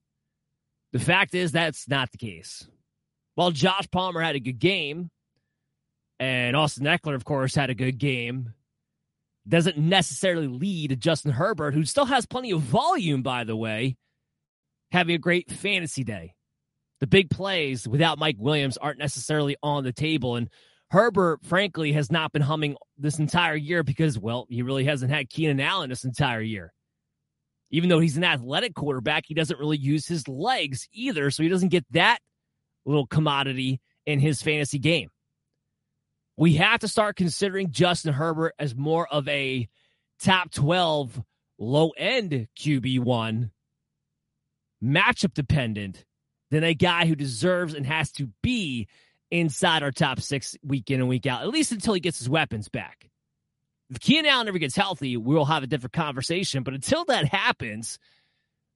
[0.92, 2.66] The fact is, that's not the case.
[3.34, 5.10] While Josh Palmer had a good game,
[6.20, 8.54] and Austin Ekeler, of course, had a good game,
[9.48, 13.96] doesn't necessarily lead to Justin Herbert, who still has plenty of volume, by the way,
[14.92, 16.34] having a great fantasy day.
[17.00, 20.36] The big plays without Mike Williams aren't necessarily on the table.
[20.36, 20.48] And
[20.90, 25.30] Herbert, frankly, has not been humming this entire year because, well, he really hasn't had
[25.30, 26.72] Keenan Allen this entire year.
[27.70, 31.30] Even though he's an athletic quarterback, he doesn't really use his legs either.
[31.30, 32.18] So he doesn't get that
[32.86, 35.10] little commodity in his fantasy game.
[36.38, 39.68] We have to start considering Justin Herbert as more of a
[40.20, 41.20] top 12
[41.58, 43.50] low end QB1,
[44.80, 46.04] matchup dependent,
[46.52, 48.86] than a guy who deserves and has to be
[49.32, 52.28] inside our top six week in and week out, at least until he gets his
[52.28, 53.10] weapons back.
[53.90, 56.62] If Keenan Allen never gets healthy, we'll have a different conversation.
[56.62, 57.98] But until that happens,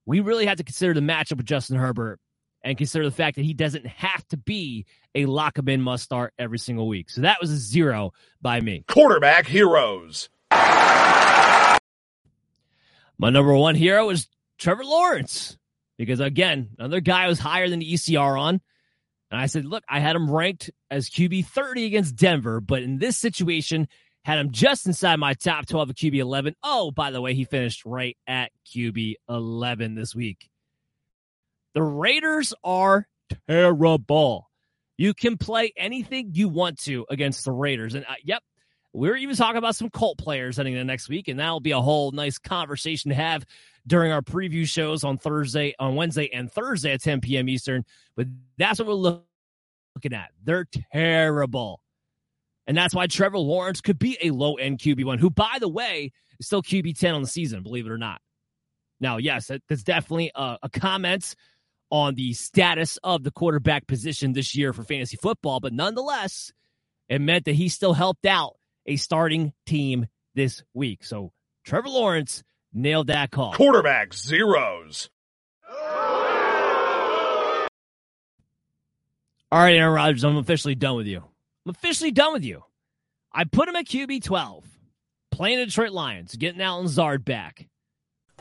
[0.05, 2.19] we really have to consider the matchup with Justin Herbert
[2.65, 6.05] and consider the fact that he doesn't have to be a lock him in must
[6.05, 7.11] start every single week.
[7.11, 8.85] So that was a zero by me.
[8.89, 10.29] Quarterback heroes.
[10.51, 11.79] My
[13.31, 15.57] number one hero is Trevor Lawrence
[15.99, 18.61] because again, another guy was higher than the ECR on.
[19.31, 22.99] And I said, look, I had him ranked as QB 30 against Denver, but in
[22.99, 23.89] this situation,
[24.25, 26.55] had him just inside my top 12 of QB 11.
[26.63, 30.49] Oh, by the way, he finished right at QB 11 this week.
[31.75, 33.07] The Raiders are
[33.49, 34.51] terrible.
[34.99, 37.95] You can play anything you want to against the Raiders.
[37.95, 38.43] And uh, yep,
[38.93, 41.81] we're even talking about some Colt players heading into next week, and that'll be a
[41.81, 43.45] whole nice conversation to have
[43.87, 47.49] during our preview shows on Thursday, on Wednesday, and Thursday at 10 p.m.
[47.49, 47.85] Eastern.
[48.17, 48.27] But
[48.59, 50.31] that's what we're looking at.
[50.45, 51.81] They're terrible.
[52.67, 56.13] And that's why Trevor Lawrence could be a low end QB1, who, by the way,
[56.39, 58.21] is still QB10 on the season, believe it or not.
[59.01, 61.35] Now, yes, that's definitely a, a comment
[61.93, 66.51] on the status of the quarterback position this year for fantasy football, but nonetheless,
[67.07, 71.05] it meant that he still helped out a starting team this week.
[71.05, 71.33] So
[71.65, 73.53] Trevor Lawrence nailed that call.
[73.53, 75.11] Quarterback zeros.
[79.53, 81.19] All right, Aaron Rodgers, I'm officially done with you.
[81.19, 82.65] I'm officially done with you.
[83.31, 84.65] I put him at QB 12,
[85.31, 87.69] playing the Detroit Lions, getting Allen Lazard back.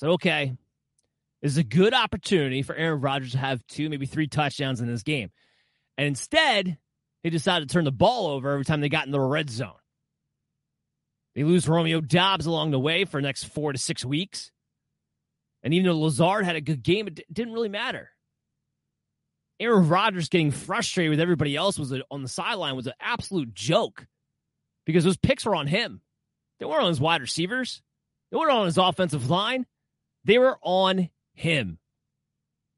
[0.00, 0.56] So, okay.
[1.42, 4.86] This is a good opportunity for Aaron Rodgers to have two, maybe three touchdowns in
[4.86, 5.30] this game.
[5.98, 6.78] And instead,
[7.22, 9.72] they decided to turn the ball over every time they got in the red zone.
[11.34, 14.50] They lose Romeo Doubs along the way for the next four to six weeks.
[15.62, 18.08] And even though Lazard had a good game, it didn't really matter.
[19.60, 23.52] Aaron Rodgers getting frustrated with everybody else was a, on the sideline was an absolute
[23.52, 24.06] joke
[24.86, 26.00] because those picks were on him.
[26.58, 27.82] They weren't on his wide receivers.
[28.30, 29.66] They weren't on his offensive line.
[30.24, 31.78] They were on him.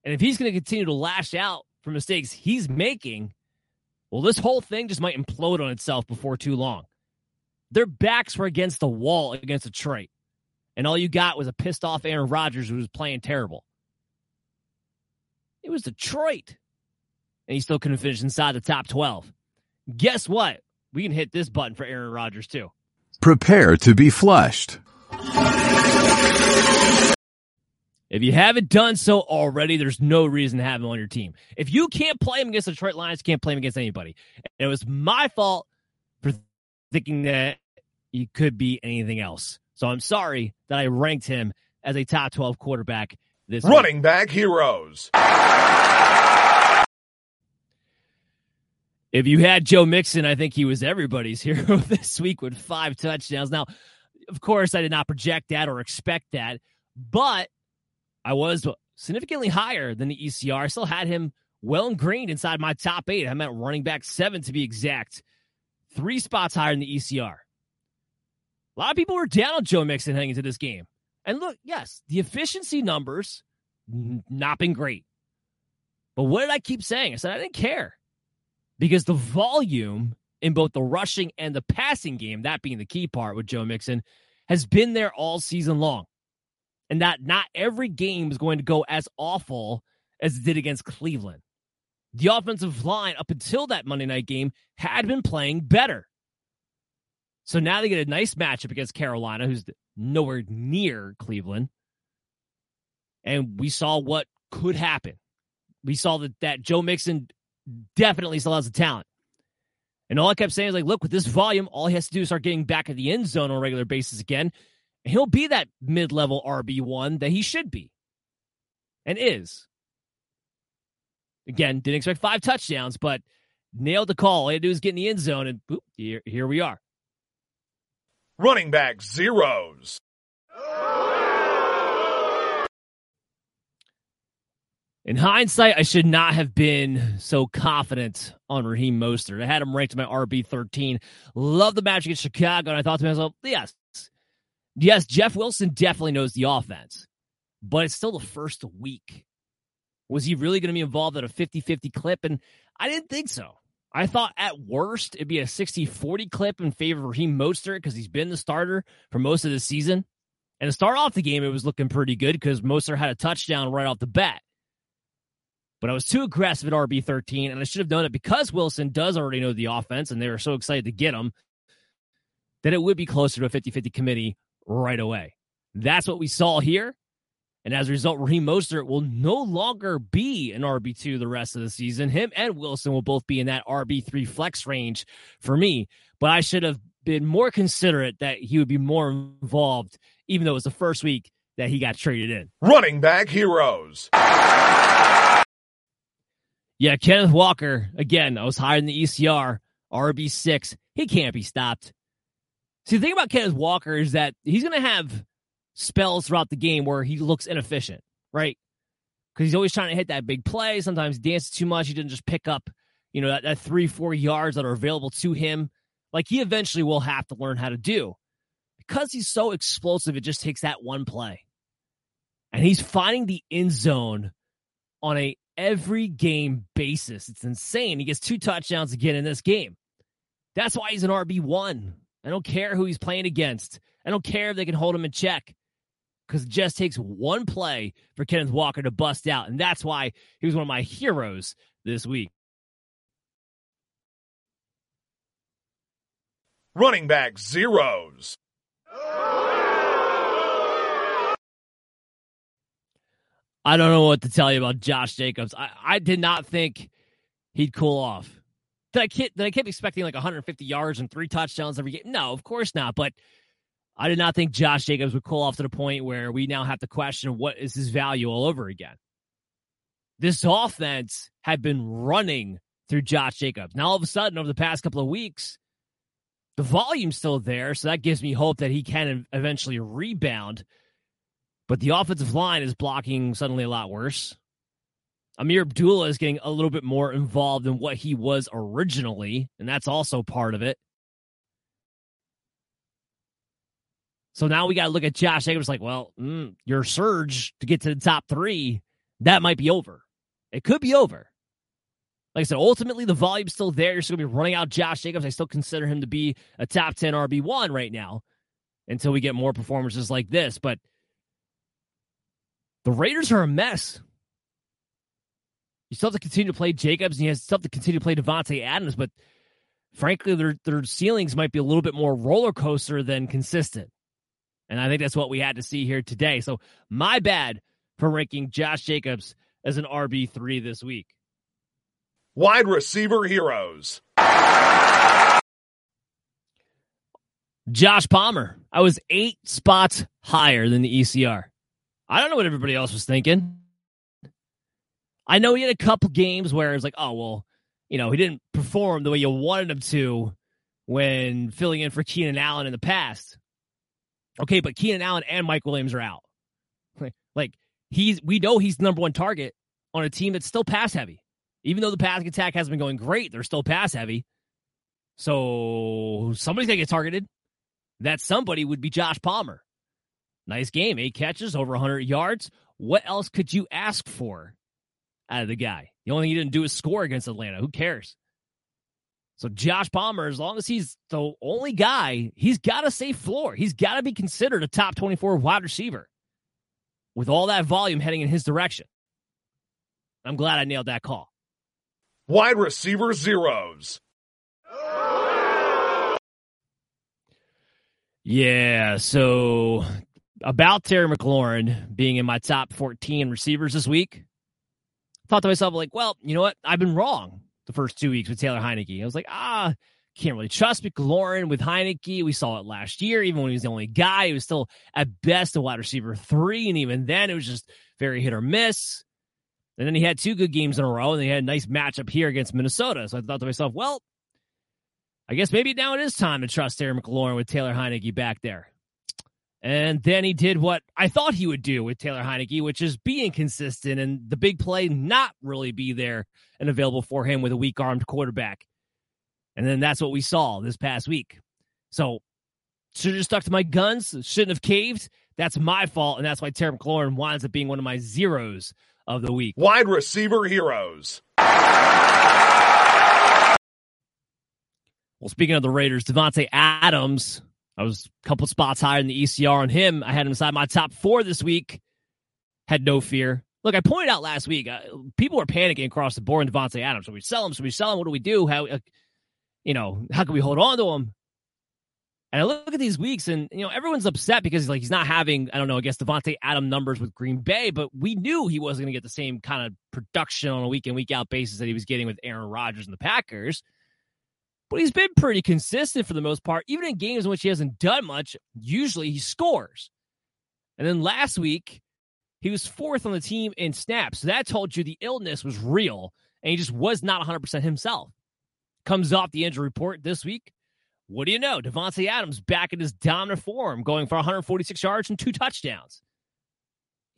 [0.05, 3.33] And if he's going to continue to lash out for mistakes he's making,
[4.11, 6.85] well, this whole thing just might implode on itself before too long.
[7.71, 10.09] Their backs were against the wall against Detroit.
[10.77, 13.65] And all you got was a pissed off Aaron Rodgers who was playing terrible.
[15.63, 16.57] It was Detroit.
[17.49, 19.33] And he still couldn't finish inside the top 12.
[19.97, 20.61] Guess what?
[20.93, 22.71] We can hit this button for Aaron Rodgers too.
[23.21, 24.79] Prepare to be flushed.
[28.13, 31.33] If you haven't done so already, there's no reason to have him on your team.
[31.57, 34.15] If you can't play him against the Detroit Lions, you can't play him against anybody.
[34.37, 35.67] And it was my fault
[36.23, 36.33] for
[36.93, 37.57] thinking that
[38.13, 39.59] he could be anything else.
[39.77, 43.17] So I'm sorry that I ranked him as a top 12 quarterback
[43.49, 44.03] this running week.
[44.03, 45.09] back heroes.
[49.11, 52.95] If you had Joe Mixon, I think he was everybody's hero this week with five
[52.95, 53.51] touchdowns.
[53.51, 53.65] Now,
[54.29, 56.61] of course, I did not project that or expect that,
[56.95, 57.49] but
[58.25, 58.67] I was
[58.97, 60.63] significantly higher than the ECR.
[60.63, 63.27] I still had him well ingrained inside my top eight.
[63.27, 65.23] I'm at running back seven to be exact,
[65.95, 67.37] three spots higher than the ECR.
[68.77, 70.87] A lot of people were down on Joe Mixon heading into this game.
[71.25, 73.43] And look, yes, the efficiency numbers
[73.89, 75.05] not been great.
[76.17, 77.13] But what did I keep saying?
[77.13, 77.97] I said I didn't care
[78.79, 83.07] because the volume in both the rushing and the passing game, that being the key
[83.07, 84.03] part with Joe Mixon,
[84.49, 86.05] has been there all season long.
[86.93, 89.83] And that not every game is going to go as awful
[90.21, 91.41] as it did against Cleveland.
[92.13, 96.07] The offensive line, up until that Monday night game, had been playing better.
[97.45, 99.65] So now they get a nice matchup against Carolina, who's
[99.97, 101.71] nowhere near Cleveland.
[103.25, 105.15] And we saw what could happen.
[105.83, 107.29] We saw that, that Joe Mixon
[107.97, 109.07] definitely still has the talent.
[110.11, 112.13] And all I kept saying is like, look, with this volume, all he has to
[112.13, 114.53] do is start getting back at the end zone on a regular basis again.
[115.05, 117.91] He'll be that mid-level RB1 that he should be.
[119.05, 119.67] And is.
[121.49, 123.21] Again, didn't expect five touchdowns, but
[123.75, 124.43] nailed the call.
[124.43, 126.47] All he had to do is get in the end zone, and boop, here, here
[126.47, 126.81] we are.
[128.39, 129.99] Running back zeros.
[135.05, 139.43] In hindsight, I should not have been so confident on Raheem Mostert.
[139.43, 141.01] I had him ranked in my RB 13.
[141.35, 143.75] Love the match against Chicago, and I thought to myself, yes,
[144.77, 147.07] yes, Jeff Wilson definitely knows the offense,
[147.63, 149.25] but it's still the first week.
[150.09, 152.25] Was he really going to be involved at a 50 50 clip?
[152.25, 152.41] And
[152.79, 153.53] I didn't think so.
[153.95, 157.77] I thought at worst it'd be a 60 40 clip in favor of Raheem Mostert
[157.77, 160.05] because he's been the starter for most of the season.
[160.61, 163.15] And to start off the game, it was looking pretty good because Mostert had a
[163.15, 164.41] touchdown right off the bat.
[165.81, 168.53] But I was too aggressive at RB 13, and I should have known it because
[168.53, 171.33] Wilson does already know the offense and they were so excited to get him
[172.63, 174.37] that it would be closer to a 50 50 committee
[174.67, 175.35] right away.
[175.75, 176.95] That's what we saw here.
[177.65, 181.63] And as a result, Raheem Mostert will no longer be an RB2 the rest of
[181.63, 182.09] the season.
[182.09, 185.07] Him and Wilson will both be in that RB3 flex range
[185.41, 185.87] for me.
[186.19, 189.97] But I should have been more considerate that he would be more involved,
[190.27, 192.51] even though it was the first week that he got traded in.
[192.61, 194.09] Running back heroes.
[196.79, 199.59] Yeah, Kenneth Walker, again, I was higher than the ECR,
[199.93, 200.77] RB6.
[200.97, 201.93] He can't be stopped.
[202.87, 205.25] See, the thing about Kenneth Walker is that he's going to have
[205.75, 208.03] spells throughout the game where he looks inefficient,
[208.33, 208.59] right?
[209.35, 210.81] Because he's always trying to hit that big play.
[210.81, 211.89] Sometimes dances too much.
[211.89, 212.69] He didn't just pick up,
[213.13, 215.71] you know, that, that three, four yards that are available to him.
[216.13, 218.15] Like he eventually will have to learn how to do.
[218.79, 221.45] Because he's so explosive, it just takes that one play.
[222.53, 224.33] And he's finding the end zone
[225.03, 227.29] on a every game basis.
[227.29, 227.99] It's insane.
[227.99, 229.77] He gets two touchdowns again in this game.
[230.55, 231.93] That's why he's an RB1.
[232.25, 233.81] I don't care who he's playing against.
[234.05, 235.55] I don't care if they can hold him in check
[236.27, 239.49] because it just takes one play for Kenneth Walker to bust out.
[239.49, 241.55] And that's why he was one of my heroes
[241.85, 242.31] this week.
[246.75, 248.39] Running back zeros.
[253.65, 255.55] I don't know what to tell you about Josh Jacobs.
[255.57, 256.91] I, I did not think
[257.53, 258.42] he'd cool off.
[258.93, 262.03] Did I, keep, did I expecting like 150 yards and three touchdowns every game?
[262.05, 262.95] No, of course not.
[262.95, 263.15] But
[263.97, 266.65] I did not think Josh Jacobs would cool off to the point where we now
[266.65, 268.97] have to question what is his value all over again.
[270.19, 273.75] This offense had been running through Josh Jacobs.
[273.75, 275.59] Now, all of a sudden, over the past couple of weeks,
[276.57, 280.65] the volume's still there, so that gives me hope that he can eventually rebound.
[281.67, 284.37] But the offensive line is blocking suddenly a lot worse.
[285.43, 289.69] Ameer Abdullah is getting a little bit more involved than what he was originally, and
[289.69, 290.79] that's also part of it.
[294.35, 297.67] So now we got to look at Josh Jacobs like, well, mm, your surge to
[297.67, 298.83] get to the top three,
[299.21, 300.03] that might be over.
[300.53, 301.29] It could be over.
[302.35, 303.93] Like I said, ultimately the volume's still there.
[303.93, 305.27] You're still going to be running out Josh Jacobs.
[305.27, 308.23] I still consider him to be a top 10 RB1 right now
[308.89, 310.59] until we get more performances like this.
[310.59, 310.79] But
[312.85, 314.01] the Raiders are a mess.
[315.93, 318.03] You still have to continue to play Jacobs, and you still have to continue to
[318.03, 319.11] play Davante Adams, but
[319.95, 323.91] frankly, their their ceilings might be a little bit more roller coaster than consistent.
[324.71, 326.41] And I think that's what we had to see here today.
[326.41, 327.61] So my bad
[327.99, 329.35] for ranking Josh Jacobs
[329.67, 331.09] as an RB3 this week.
[332.35, 334.01] Wide receiver heroes.
[337.71, 338.59] Josh Palmer.
[338.73, 341.43] I was eight spots higher than the ECR.
[342.09, 343.59] I don't know what everybody else was thinking.
[345.33, 347.47] I know he had a couple games where it's like, oh, well,
[347.89, 350.35] you know, he didn't perform the way you wanted him to
[350.85, 353.39] when filling in for Keenan Allen in the past.
[354.39, 356.23] Okay, but Keenan Allen and Mike Williams are out.
[357.35, 357.55] Like
[357.89, 359.55] he's we know he's the number one target
[359.95, 361.19] on a team that's still pass heavy.
[361.65, 364.27] Even though the passing attack hasn't been going great, they're still pass heavy.
[365.17, 367.27] So somebody's gonna get targeted.
[368.01, 369.63] That somebody would be Josh Palmer.
[370.47, 372.51] Nice game, eight catches, over 100 yards.
[372.77, 374.53] What else could you ask for
[375.33, 375.91] out of the guy?
[376.05, 377.59] The only thing he didn't do is score against Atlanta.
[377.59, 378.17] Who cares?
[379.37, 383.55] So Josh Palmer, as long as he's the only guy, he's got a safe floor.
[383.55, 386.09] He's got to be considered a top 24 wide receiver
[387.15, 388.87] with all that volume heading in his direction.
[390.25, 391.33] I'm glad I nailed that call.
[392.29, 394.01] Wide receiver zeros.
[398.25, 399.85] Yeah, so
[400.45, 404.23] about Terry McLaurin being in my top 14 receivers this week,
[405.33, 406.59] thought to myself, like, well, you know what?
[406.63, 409.01] I've been wrong the first two weeks with Taylor Heinicke.
[409.01, 409.73] I was like, ah,
[410.15, 412.23] can't really trust McLaurin with Heinicke.
[412.23, 414.27] We saw it last year, even when he was the only guy.
[414.27, 417.71] He was still at best a wide receiver three, and even then it was just
[417.99, 419.05] very hit or miss.
[419.79, 421.65] And then he had two good games in a row, and he had a nice
[421.65, 423.09] matchup here against Minnesota.
[423.09, 424.03] So I thought to myself, well,
[425.31, 428.43] I guess maybe now it is time to trust Terry McLaurin with Taylor Heinicke back
[428.43, 428.72] there.
[429.63, 432.97] And then he did what I thought he would do with Taylor Heinicke, which is
[432.97, 436.27] be inconsistent and the big play not really be there
[436.59, 438.67] and available for him with a weak armed quarterback.
[439.55, 441.39] And then that's what we saw this past week.
[441.91, 442.19] So
[442.95, 445.09] should have just stuck to my guns, shouldn't have caved.
[445.37, 446.19] That's my fault.
[446.19, 448.75] And that's why Terry McLaurin winds up being one of my zeros
[449.07, 449.55] of the week.
[449.57, 451.23] Wide receiver heroes.
[455.21, 457.43] Well, speaking of the Raiders, Davante Adams
[457.77, 460.03] I was a couple spots higher in the ECR on him.
[460.03, 461.81] I had him inside my top four this week.
[462.69, 463.45] Had no fear.
[463.65, 464.81] Look, I pointed out last week, uh,
[465.17, 467.07] people were panicking across the board in Davante Adams.
[467.07, 467.55] So we sell him?
[467.55, 467.99] So we sell him?
[467.99, 468.47] What do we do?
[468.47, 468.79] How, uh,
[469.65, 471.15] you know, how can we hold on to him?
[472.33, 474.91] And I look at these weeks, and you know, everyone's upset because he's like he's
[474.91, 478.15] not having, I don't know, I guess Davante Adam numbers with Green Bay, but we
[478.15, 480.95] knew he wasn't going to get the same kind of production on a week in
[480.95, 483.63] week out basis that he was getting with Aaron Rodgers and the Packers
[484.73, 486.65] but he's been pretty consistent for the most part.
[486.67, 489.91] Even in games in which he hasn't done much, usually he scores.
[490.79, 491.83] And then last week,
[492.41, 494.21] he was fourth on the team in snaps.
[494.21, 498.13] So that told you the illness was real and he just was not 100% himself.
[498.87, 500.55] Comes off the injury report this week.
[501.07, 501.61] What do you know?
[501.61, 506.01] Davante Adams back in his dominant form, going for 146 yards and two touchdowns.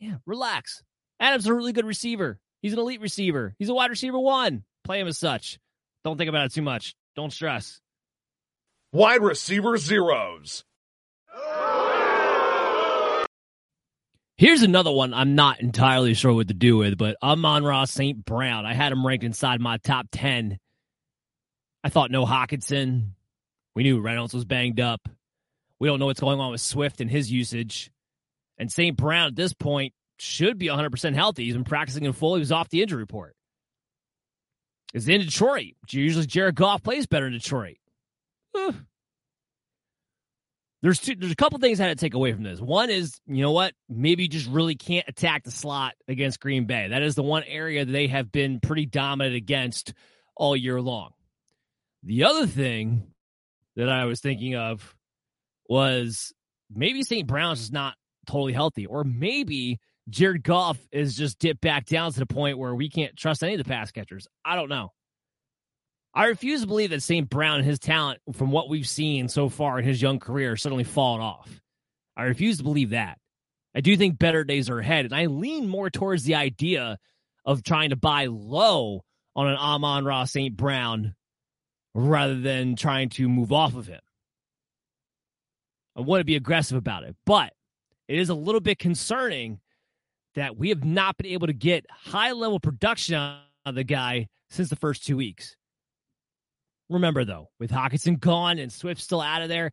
[0.01, 0.83] Yeah, relax.
[1.21, 2.37] Adams is a really good receiver.
[2.61, 3.55] He's an elite receiver.
[3.57, 4.65] He's a wide receiver one.
[4.83, 5.57] Play him as such.
[6.03, 6.93] Don't think about it too much.
[7.15, 7.79] Don't stress.
[8.91, 10.63] Wide receiver zeros.
[14.37, 18.25] Here's another one I'm not entirely sure what to do with, but Amon-Ra St.
[18.25, 18.65] Brown.
[18.65, 20.59] I had him ranked inside my top 10.
[21.85, 23.11] I thought no Hockenson.
[23.75, 25.07] We knew Reynolds was banged up.
[25.79, 27.91] We don't know what's going on with Swift and his usage.
[28.57, 28.97] And St.
[28.97, 31.45] Brown at this point should be 100% healthy.
[31.45, 32.35] He's been practicing in full.
[32.35, 33.34] He was off the injury report
[34.95, 35.73] is in Detroit.
[35.89, 37.77] Usually Jared Goff plays better in Detroit.
[40.81, 42.61] There's two, there's a couple things I had to take away from this.
[42.61, 43.73] One is, you know what?
[43.89, 46.87] Maybe you just really can't attack the slot against Green Bay.
[46.89, 49.93] That is the one area they have been pretty dominant against
[50.37, 51.11] all year long.
[52.03, 53.07] The other thing
[53.75, 54.95] that I was thinking of
[55.67, 56.31] was
[56.73, 57.27] maybe St.
[57.27, 57.95] Brown's is not
[58.27, 59.79] totally healthy, or maybe
[60.09, 63.53] Jared Goff is just dipped back down to the point where we can't trust any
[63.53, 64.27] of the pass catchers.
[64.43, 64.91] I don't know.
[66.13, 67.29] I refuse to believe that St.
[67.29, 70.85] Brown and his talent, from what we've seen so far in his young career, suddenly
[70.85, 71.61] fallen off.
[72.15, 73.17] I refuse to believe that.
[73.75, 76.97] I do think better days are ahead, and I lean more towards the idea
[77.43, 79.03] of trying to buy low
[79.35, 80.55] on an Amon-Ra St.
[80.55, 81.15] Brown
[81.93, 83.99] rather than trying to move off of him.
[85.97, 87.51] I want to be aggressive about it, but
[88.07, 89.59] it is a little bit concerning
[90.35, 93.15] that we have not been able to get high level production
[93.65, 95.55] of the guy since the first two weeks.
[96.89, 99.71] Remember, though, with Hockenson gone and Swift still out of there,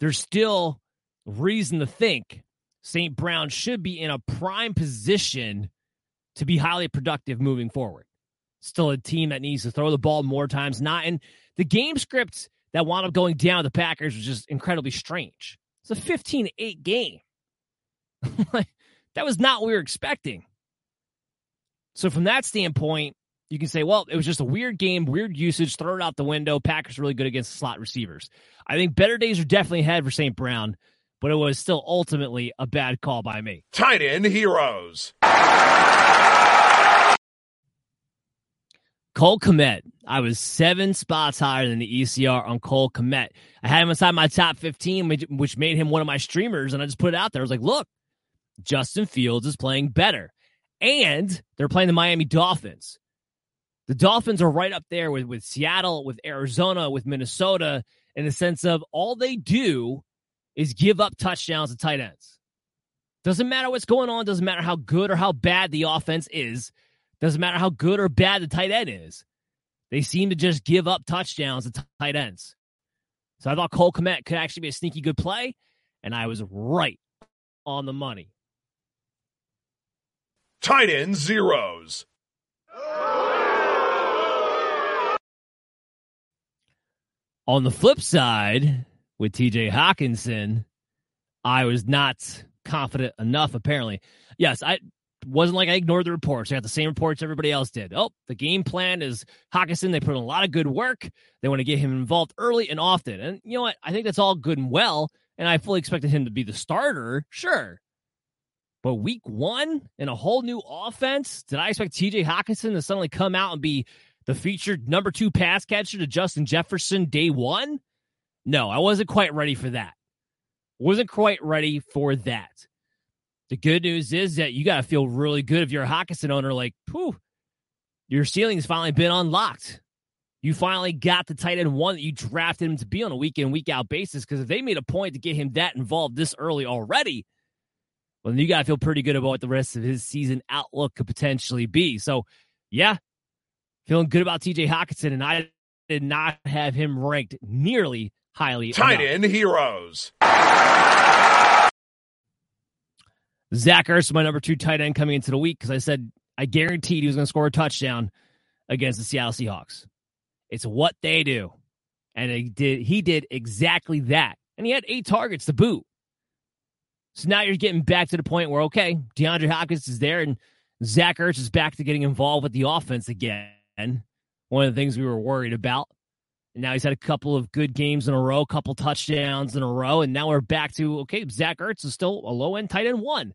[0.00, 0.80] there's still
[1.26, 2.42] reason to think
[2.82, 3.14] St.
[3.16, 5.70] Brown should be in a prime position
[6.36, 8.04] to be highly productive moving forward.
[8.60, 11.04] Still a team that needs to throw the ball more times, not.
[11.04, 11.20] And
[11.56, 15.58] the game script that wound up going down the Packers was just incredibly strange.
[15.82, 17.18] It's a 15 8 game.
[19.14, 20.44] that was not what we were expecting.
[21.94, 23.16] So, from that standpoint,
[23.50, 26.16] you can say, well, it was just a weird game, weird usage, throw it out
[26.16, 26.58] the window.
[26.58, 28.30] Packers really good against slot receivers.
[28.66, 30.34] I think better days are definitely ahead for St.
[30.34, 30.76] Brown,
[31.20, 33.64] but it was still ultimately a bad call by me.
[33.72, 35.12] Tight end heroes.
[39.14, 39.82] Cole Kmet.
[40.06, 43.28] I was seven spots higher than the ECR on Cole Kmet.
[43.62, 46.82] I had him inside my top 15, which made him one of my streamers, and
[46.82, 47.42] I just put it out there.
[47.42, 47.86] I was like, look,
[48.60, 50.32] Justin Fields is playing better.
[50.80, 52.98] And they're playing the Miami Dolphins.
[53.88, 57.84] The Dolphins are right up there with, with Seattle, with Arizona, with Minnesota,
[58.16, 60.02] in the sense of all they do
[60.54, 62.38] is give up touchdowns to tight ends.
[63.24, 66.72] Doesn't matter what's going on, doesn't matter how good or how bad the offense is,
[67.20, 69.24] doesn't matter how good or bad the tight end is.
[69.90, 72.56] They seem to just give up touchdowns to tight ends.
[73.40, 75.54] So I thought Cole Kmet could actually be a sneaky good play,
[76.02, 76.98] and I was right
[77.64, 78.32] on the money.
[80.62, 82.06] Tight end zeros.
[87.48, 88.86] On the flip side,
[89.18, 90.64] with TJ Hockenson,
[91.44, 94.00] I was not confident enough, apparently.
[94.38, 94.78] Yes, I
[95.26, 96.52] wasn't like I ignored the reports.
[96.52, 97.92] I got the same reports everybody else did.
[97.92, 99.90] Oh, the game plan is Hockenson.
[99.90, 101.08] They put in a lot of good work.
[101.42, 103.20] They want to get him involved early and often.
[103.20, 103.76] And you know what?
[103.82, 105.08] I think that's all good and well.
[105.38, 107.80] And I fully expected him to be the starter, sure.
[108.82, 113.08] But week one in a whole new offense, did I expect TJ Hockenson to suddenly
[113.08, 113.86] come out and be
[114.26, 117.80] the featured number two pass catcher to Justin Jefferson day one?
[118.44, 119.94] No, I wasn't quite ready for that.
[120.80, 122.66] Wasn't quite ready for that.
[123.50, 126.30] The good news is that you got to feel really good if you're a Hockenson
[126.30, 127.16] owner, like, whew,
[128.08, 129.80] your ceiling's finally been unlocked.
[130.42, 133.16] You finally got the tight end one that you drafted him to be on a
[133.16, 134.24] week in, week out basis.
[134.24, 137.24] Because if they made a point to get him that involved this early already,
[138.22, 140.42] well, then you got to feel pretty good about what the rest of his season
[140.48, 141.98] outlook could potentially be.
[141.98, 142.24] So,
[142.70, 142.96] yeah,
[143.86, 145.50] feeling good about TJ Hockenson, and I
[145.88, 148.72] did not have him ranked nearly highly.
[148.72, 150.12] Tight end heroes.
[153.54, 156.46] Zach Ertz, my number two tight end coming into the week, because I said I
[156.46, 158.10] guaranteed he was going to score a touchdown
[158.68, 159.86] against the Seattle Seahawks.
[160.48, 161.52] It's what they do.
[162.14, 164.36] And he did he did exactly that.
[164.56, 165.84] And he had eight targets to boot.
[167.14, 170.36] So now you're getting back to the point where, okay, DeAndre Hopkins is there and
[170.84, 173.50] Zach Ertz is back to getting involved with the offense again.
[174.48, 175.88] One of the things we were worried about.
[176.54, 179.56] And now he's had a couple of good games in a row, a couple touchdowns
[179.56, 180.02] in a row.
[180.02, 183.00] And now we're back to, okay, Zach Ertz is still a low end tight end
[183.00, 183.32] one.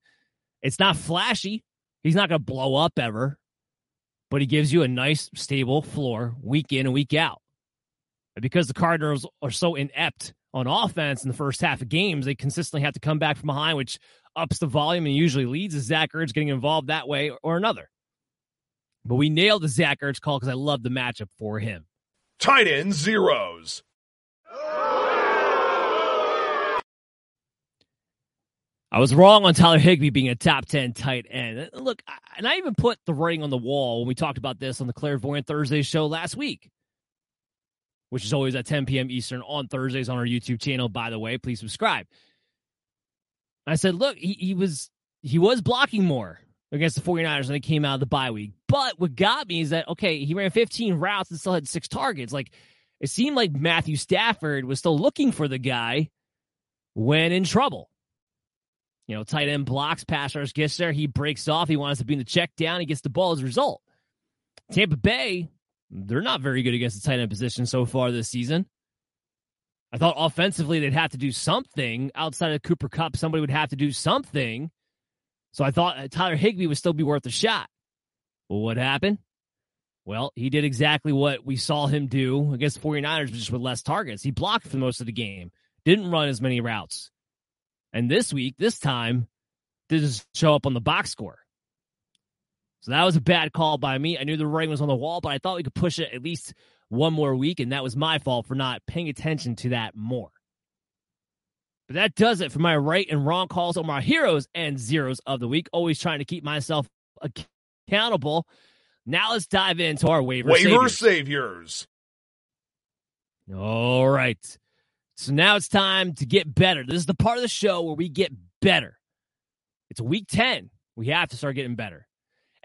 [0.61, 1.63] It's not flashy.
[2.03, 3.37] He's not going to blow up ever,
[4.29, 7.41] but he gives you a nice, stable floor week in and week out.
[8.35, 12.25] And because the Cardinals are so inept on offense in the first half of games,
[12.25, 13.99] they consistently have to come back from behind, which
[14.35, 17.89] ups the volume and usually leads to Zach Ertz getting involved that way or another.
[19.05, 21.85] But we nailed the Zach Ertz call because I love the matchup for him.
[22.39, 23.83] Tight end zeros.
[28.89, 31.69] I was wrong on Tyler Higbee being a top 10 tight end.
[31.73, 32.01] Look,
[32.37, 34.87] and I even put the writing on the wall when we talked about this on
[34.87, 36.69] the Clairvoyant Thursday show last week,
[38.09, 39.11] which is always at 10 p.m.
[39.11, 41.37] Eastern on Thursdays on our YouTube channel, by the way.
[41.37, 42.07] Please subscribe.
[43.65, 44.89] I said, look, he, he was
[45.21, 46.39] he was blocking more
[46.71, 48.51] against the 49ers when they came out of the bye week.
[48.67, 51.87] But what got me is that, okay, he ran 15 routes and still had six
[51.87, 52.33] targets.
[52.33, 52.51] Like,
[52.99, 56.09] it seemed like Matthew Stafford was still looking for the guy
[56.93, 57.89] when in trouble.
[59.07, 62.05] You know, tight end blocks, pass rush gets there, he breaks off, he wants to
[62.05, 63.81] be in the check down, he gets the ball as a result.
[64.71, 65.47] Tampa Bay,
[65.89, 68.65] they're not very good against the tight end position so far this season.
[69.91, 73.15] I thought offensively they'd have to do something outside of Cooper Kupp.
[73.15, 74.69] Somebody would have to do something.
[75.51, 77.69] So I thought uh, Tyler Higbee would still be worth a shot.
[78.49, 79.19] Well, what happened?
[80.05, 84.23] Well, he did exactly what we saw him do against 49ers, just with less targets.
[84.23, 85.51] He blocked for most of the game,
[85.83, 87.11] didn't run as many routes.
[87.91, 89.27] And this week, this time,
[89.89, 91.39] didn't show up on the box score.
[92.87, 94.17] So that was a bad call by me.
[94.17, 96.13] I knew the writing was on the wall, but I thought we could push it
[96.13, 96.53] at least
[96.87, 100.29] one more week, and that was my fault for not paying attention to that more.
[101.89, 105.19] But that does it for my right and wrong calls on my heroes and zeros
[105.25, 105.67] of the week.
[105.73, 106.87] Always trying to keep myself
[107.89, 108.47] accountable.
[109.05, 110.95] Now let's dive into our waiver waiver saviors.
[110.97, 111.87] saviors.
[113.53, 114.57] All right.
[115.17, 116.85] So now it's time to get better.
[116.85, 118.31] This is the part of the show where we get
[118.61, 118.97] better.
[119.89, 120.69] It's week 10.
[120.95, 122.06] We have to start getting better.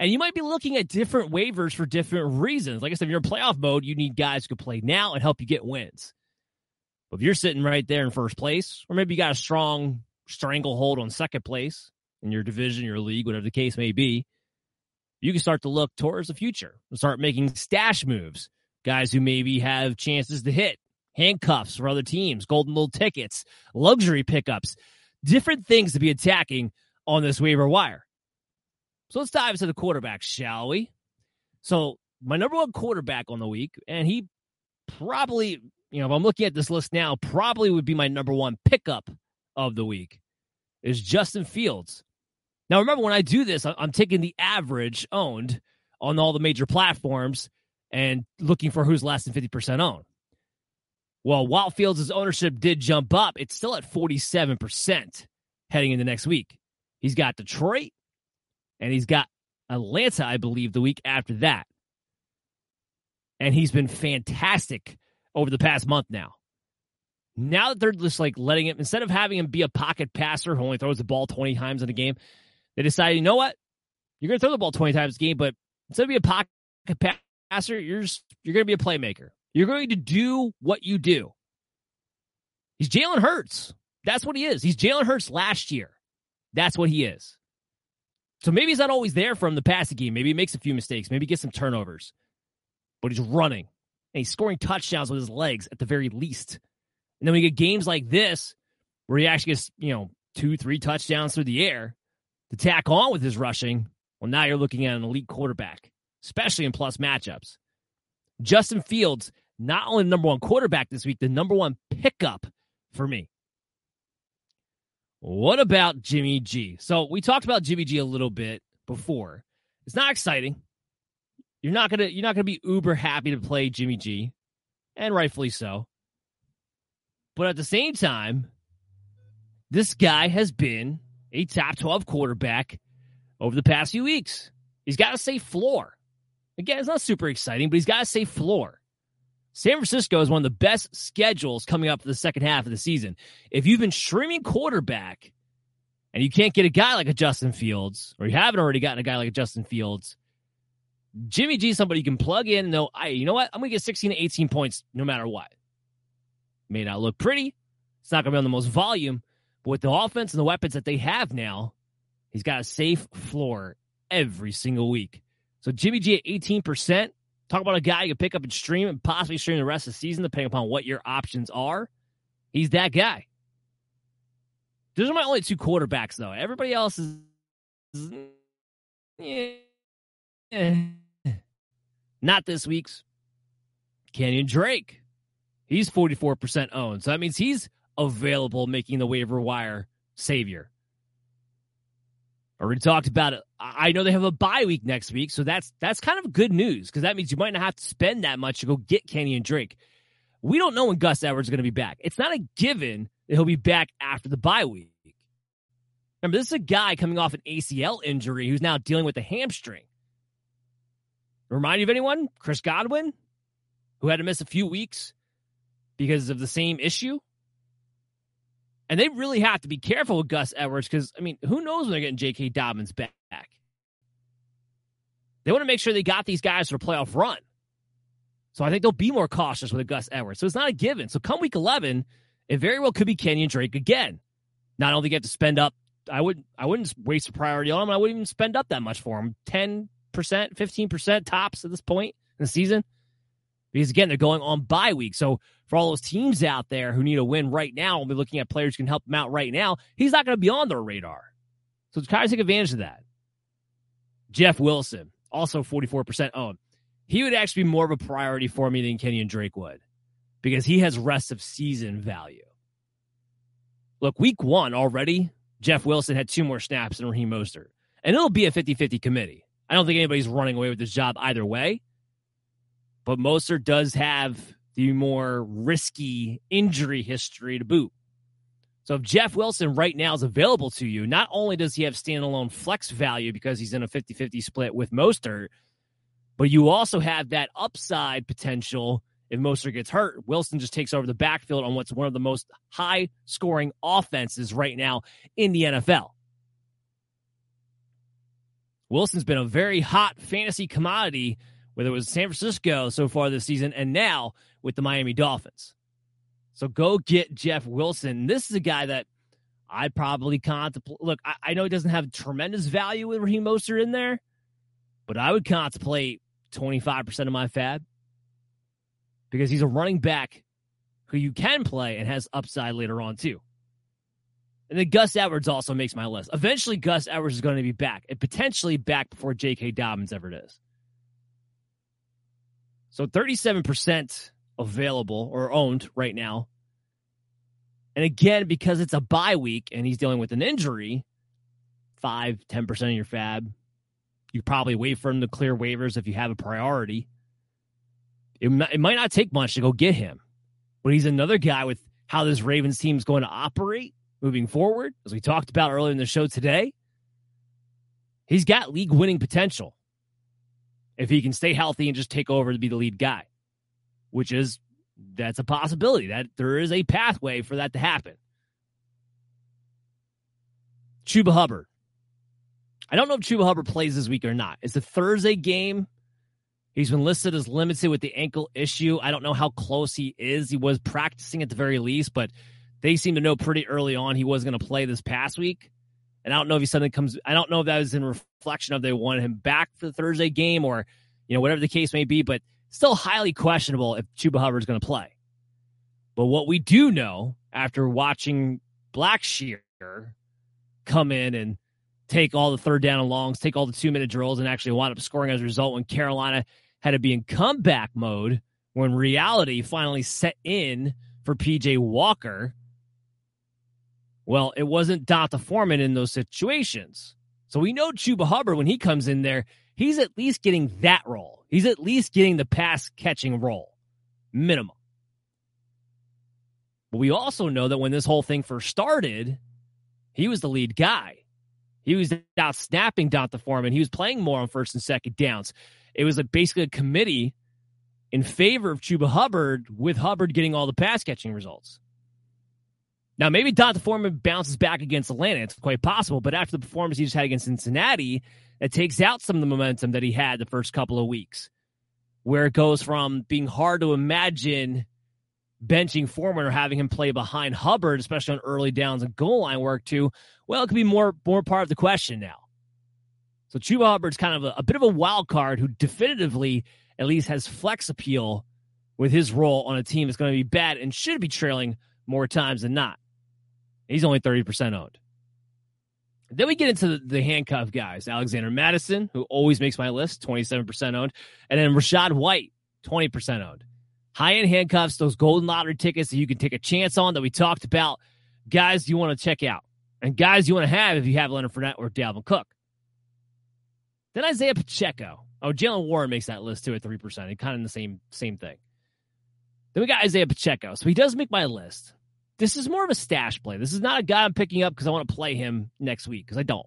[0.03, 2.83] And you might be looking at different waivers for different reasons.
[2.83, 5.13] Like I said, if you're in playoff mode, you need guys who can play now
[5.13, 6.13] and help you get wins.
[7.09, 10.01] But if you're sitting right there in first place, or maybe you got a strong
[10.27, 14.27] stranglehold on second place in your division, your league, whatever the case may be,
[15.21, 18.51] you can start to look towards the future and start making stash moves.
[18.85, 20.81] Guys who maybe have chances to hit,
[21.13, 24.75] handcuffs for other teams, golden little tickets, luxury pickups,
[25.25, 26.73] different things to be attacking
[27.07, 28.05] on this waiver wire.
[29.13, 30.91] So let's dive into the quarterbacks, shall we?
[31.61, 34.27] So my number one quarterback on the week, and he
[34.97, 35.61] probably,
[35.91, 38.57] you know, if I'm looking at this list now, probably would be my number one
[38.65, 39.11] pickup
[39.55, 40.19] of the week,
[40.83, 42.03] is Justin Fields.
[42.71, 45.61] Now remember, when I do this, I'm taking the average owned
[46.01, 47.51] on all the major platforms
[47.91, 50.05] and looking for who's less than 50% owned.
[51.23, 55.27] Well, while Fields' ownership did jump up, it's still at 47%
[55.69, 56.57] heading into next week.
[57.01, 57.91] He's got Detroit,
[58.83, 59.29] and he's got
[59.71, 61.67] Atlanta, I believe, the week after that.
[63.39, 64.99] And he's been fantastic
[65.35, 66.35] over the past month now.
[67.37, 70.55] Now that they're just like letting him, instead of having him be a pocket passer
[70.55, 72.17] who only throws the ball 20 times in a game,
[72.77, 73.55] they decided, you know what?
[74.21, 75.55] You're going to throw the ball 20 times a game, but
[75.89, 76.49] instead of be a pocket
[77.51, 79.29] passer, you're, just, you're going to be a playmaker.
[79.55, 81.33] You're going to do what you do.
[82.79, 83.75] He's Jalen Hurts.
[84.05, 84.63] That's what he is.
[84.63, 85.91] He's Jalen Hurts last year.
[86.53, 87.37] That's what he is.
[88.43, 90.15] So maybe he's not always there from the passing game.
[90.15, 91.11] Maybe he makes a few mistakes.
[91.11, 92.13] Maybe he gets some turnovers.
[93.01, 93.69] But he's running
[94.15, 96.59] and he's scoring touchdowns with his legs at the very least.
[97.21, 98.55] And then we get games like this
[99.07, 101.95] where he actually gets, you know, two, three touchdowns through the air
[102.51, 103.87] to tack on with his rushing.
[104.21, 105.91] Well, now you're looking at an elite quarterback,
[106.25, 107.57] especially in plus matchups.
[108.41, 112.47] Justin Fields, not only the number one quarterback this week, the number one pickup
[112.93, 113.29] for me.
[115.25, 116.79] What about Jimmy G?
[116.81, 119.45] So we talked about Jimmy G a little bit before.
[119.87, 120.61] It's not exciting.
[121.63, 124.33] You're not gonna you're not gonna be uber happy to play Jimmy G,
[124.97, 125.87] and rightfully so.
[127.37, 128.49] But at the same time,
[129.71, 130.99] this guy has been
[131.31, 132.81] a top 12 quarterback
[133.39, 134.51] over the past few weeks.
[134.85, 135.97] He's got a safe floor.
[136.59, 138.81] Again, it's not super exciting, but he's got a safe floor.
[139.53, 142.71] San Francisco is one of the best schedules coming up for the second half of
[142.71, 143.17] the season.
[143.51, 145.33] If you've been streaming quarterback
[146.15, 148.99] and you can't get a guy like a Justin Fields, or you haven't already gotten
[148.99, 150.17] a guy like a Justin Fields,
[151.29, 153.51] Jimmy G is somebody you can plug in know, I, you know what?
[153.53, 155.53] I'm to get 16 to 18 points no matter what.
[156.71, 157.55] May not look pretty.
[158.01, 159.23] It's not to be on the most volume,
[159.63, 161.75] but with the offense and the weapons that they have now,
[162.31, 163.77] he's got a safe floor
[164.11, 165.23] every single week.
[165.61, 167.11] So Jimmy G at 18%,
[167.53, 169.87] Talk about a guy you can pick up and stream and possibly stream the rest
[169.87, 171.91] of the season, depending upon what your options are.
[172.51, 173.27] He's that guy.
[174.97, 176.33] Those are my only two quarterbacks, though.
[176.33, 177.19] Everybody else is.
[179.19, 179.53] Yeah.
[182.23, 183.05] Not this week's.
[184.15, 185.03] Kenyon Drake.
[185.67, 187.05] He's 44% owned.
[187.05, 190.71] So that means he's available making the waiver wire savior.
[192.63, 193.43] Already talked about it.
[193.59, 196.53] I know they have a bye week next week, so that's that's kind of good
[196.53, 199.05] news because that means you might not have to spend that much to go get
[199.05, 199.77] Kenyon Drake.
[200.43, 201.99] We don't know when Gus Edwards is going to be back.
[202.01, 204.91] It's not a given that he'll be back after the bye week.
[206.23, 209.23] Remember, this is a guy coming off an ACL injury who's now dealing with a
[209.23, 209.83] hamstring.
[211.49, 212.29] Remind you of anyone?
[212.39, 213.13] Chris Godwin,
[214.01, 215.13] who had to miss a few weeks
[215.97, 217.19] because of the same issue.
[218.93, 221.85] And they really have to be careful with Gus Edwards because, I mean, who knows
[221.85, 222.51] when they're getting J.K.
[222.51, 223.11] Dobbins back?
[225.45, 227.39] They want to make sure they got these guys for a playoff run.
[228.53, 230.41] So I think they'll be more cautious with a Gus Edwards.
[230.41, 231.09] So it's not a given.
[231.09, 232.05] So come week 11,
[232.51, 234.21] it very well could be Kenyon Drake again.
[234.79, 235.73] Not only get to spend up,
[236.11, 237.89] I wouldn't, I wouldn't waste a priority on him.
[237.89, 239.37] I wouldn't even spend up that much for him.
[239.47, 242.85] 10%, 15% tops at this point in the season.
[243.73, 245.15] Because again, they're going on bye week.
[245.15, 248.15] So for all those teams out there who need a win right now, we'll be
[248.15, 249.77] looking at players who can help them out right now.
[249.97, 251.23] He's not going to be on their radar.
[251.93, 253.03] So it's kind of take advantage of that.
[254.31, 256.59] Jeff Wilson, also 44% owned.
[257.07, 259.81] he would actually be more of a priority for me than Kenyon Drake would
[260.41, 262.45] because he has rest of season value.
[264.01, 267.69] Look, week one already, Jeff Wilson had two more snaps than Raheem Mostert.
[268.03, 269.47] And it'll be a 50 50 committee.
[269.69, 271.83] I don't think anybody's running away with this job either way.
[273.05, 274.39] But Mostert does have
[274.75, 277.93] the more risky injury history to boot.
[278.85, 281.95] So if Jeff Wilson right now is available to you, not only does he have
[281.95, 285.49] standalone flex value because he's in a 50 50 split with Mostert,
[286.37, 290.27] but you also have that upside potential if Mostert gets hurt.
[290.27, 294.53] Wilson just takes over the backfield on what's one of the most high scoring offenses
[294.53, 295.03] right now
[295.37, 296.11] in the NFL.
[298.89, 301.39] Wilson's been a very hot fantasy commodity,
[301.75, 305.75] whether it was San Francisco so far this season and now with the Miami Dolphins.
[306.55, 308.27] So go get Jeff Wilson.
[308.27, 309.07] This is a guy that
[309.69, 310.99] I'd probably contemplate.
[311.01, 314.21] Look, I, I know he doesn't have tremendous value with Raheem Mostert in there,
[315.07, 316.21] but I would contemplate
[316.53, 317.83] 25% of my fab
[319.31, 320.45] because he's a running back
[321.07, 323.41] who you can play and has upside later on too.
[324.69, 326.31] And then Gus Edwards also makes my list.
[326.33, 329.73] Eventually, Gus Edwards is going to be back and potentially back before J.K.
[329.73, 330.59] Dobbins ever is.
[332.93, 336.47] So 37% available or owned right now.
[337.97, 341.03] And again, because it's a bye week and he's dealing with an injury,
[342.03, 343.51] 5 10% of your fab.
[344.33, 347.09] You probably wait for him to clear waivers if you have a priority.
[348.41, 350.21] It, it might not take much to go get him,
[350.83, 354.95] but he's another guy with how this Ravens team is going to operate moving forward,
[355.07, 356.73] as we talked about earlier in the show today.
[358.27, 359.77] He's got league winning potential
[360.97, 363.25] if he can stay healthy and just take over to be the lead guy,
[364.11, 364.59] which is
[365.15, 368.15] that's a possibility that there is a pathway for that to happen.
[371.05, 371.67] Chuba Hubbard.
[372.89, 374.59] I don't know if Chuba Hubbard plays this week or not.
[374.63, 375.87] It's a Thursday game.
[376.75, 378.99] He's been listed as limited with the ankle issue.
[379.03, 380.51] I don't know how close he is.
[380.51, 382.31] He was practicing at the very least, but
[382.81, 385.71] they seem to know pretty early on he was going to play this past week.
[386.25, 387.19] And I don't know if he suddenly comes.
[387.25, 389.93] I don't know if that was in reflection of they wanted him back for the
[389.93, 390.87] Thursday game or,
[391.27, 392.23] you know, whatever the case may be.
[392.23, 395.15] But still highly questionable if Chuba Hubbard's going to play.
[396.15, 398.61] But what we do know after watching
[398.93, 399.61] Blackshear
[400.85, 401.57] come in and
[402.09, 404.73] take all the third down and longs, take all the two minute drills, and actually
[404.73, 406.45] wind up scoring as a result when Carolina
[406.81, 408.41] had to be in comeback mode
[408.75, 410.95] when reality finally set in
[411.25, 412.55] for PJ Walker.
[414.33, 417.15] Well, it wasn't D'Onta Foreman in those situations.
[417.49, 419.45] So we know Chuba Hubbard, when he comes in there,
[419.77, 421.45] he's at least getting that role.
[421.51, 423.75] He's at least getting the pass catching role,
[424.33, 424.75] minimum.
[426.91, 429.37] But we also know that when this whole thing first started,
[430.15, 431.19] he was the lead guy.
[431.85, 433.75] He was out snapping D'Onta Foreman.
[433.75, 435.53] He was playing more on first and second downs.
[435.93, 437.35] It was a, basically a committee
[438.11, 441.81] in favor of Chuba Hubbard, with Hubbard getting all the pass catching results.
[443.19, 445.41] Now, maybe D'Onta Foreman bounces back against Atlanta.
[445.41, 446.21] It's quite possible.
[446.21, 448.23] But after the performance he just had against Cincinnati,
[448.61, 451.51] it takes out some of the momentum that he had the first couple of weeks,
[452.23, 454.87] where it goes from being hard to imagine
[455.65, 459.61] benching Foreman or having him play behind Hubbard, especially on early downs and goal line
[459.61, 460.11] work, to,
[460.47, 462.37] well, it could be more, more part of the question now.
[463.49, 466.65] So Chuba Hubbard's kind of a, a bit of a wild card who definitively
[466.99, 468.47] at least has flex appeal
[468.97, 471.77] with his role on a team that's going to be bad and should be trailing
[472.07, 472.99] more times than not.
[473.93, 474.99] He's only 30% owned.
[476.31, 478.09] Then we get into the, handcuff guys.
[478.09, 481.13] Alexander Mattison, who always makes my list, 27% owned.
[481.51, 482.53] And then Rachaad White,
[482.87, 483.65] 20% owned.
[484.15, 487.21] High end handcuffs, those golden lottery tickets that you can take a chance on that
[487.21, 488.01] we talked about.
[488.49, 489.63] Guys you want to check out.
[490.01, 492.47] And guys you want to have if you have Leonard Fournette or Dalvin Cook.
[494.15, 495.21] Then Isaiah Pacheco.
[495.43, 497.29] Oh, Jaylen Warren makes that list too at 3%.
[497.29, 498.57] He kind of the same same thing.
[499.75, 500.75] Then we got Isaiah Pacheco.
[500.77, 501.93] So he does make my list.
[502.43, 503.57] This is more of a stash play.
[503.57, 506.09] This is not a guy I'm picking up because I want to play him next
[506.09, 506.67] week because I don't.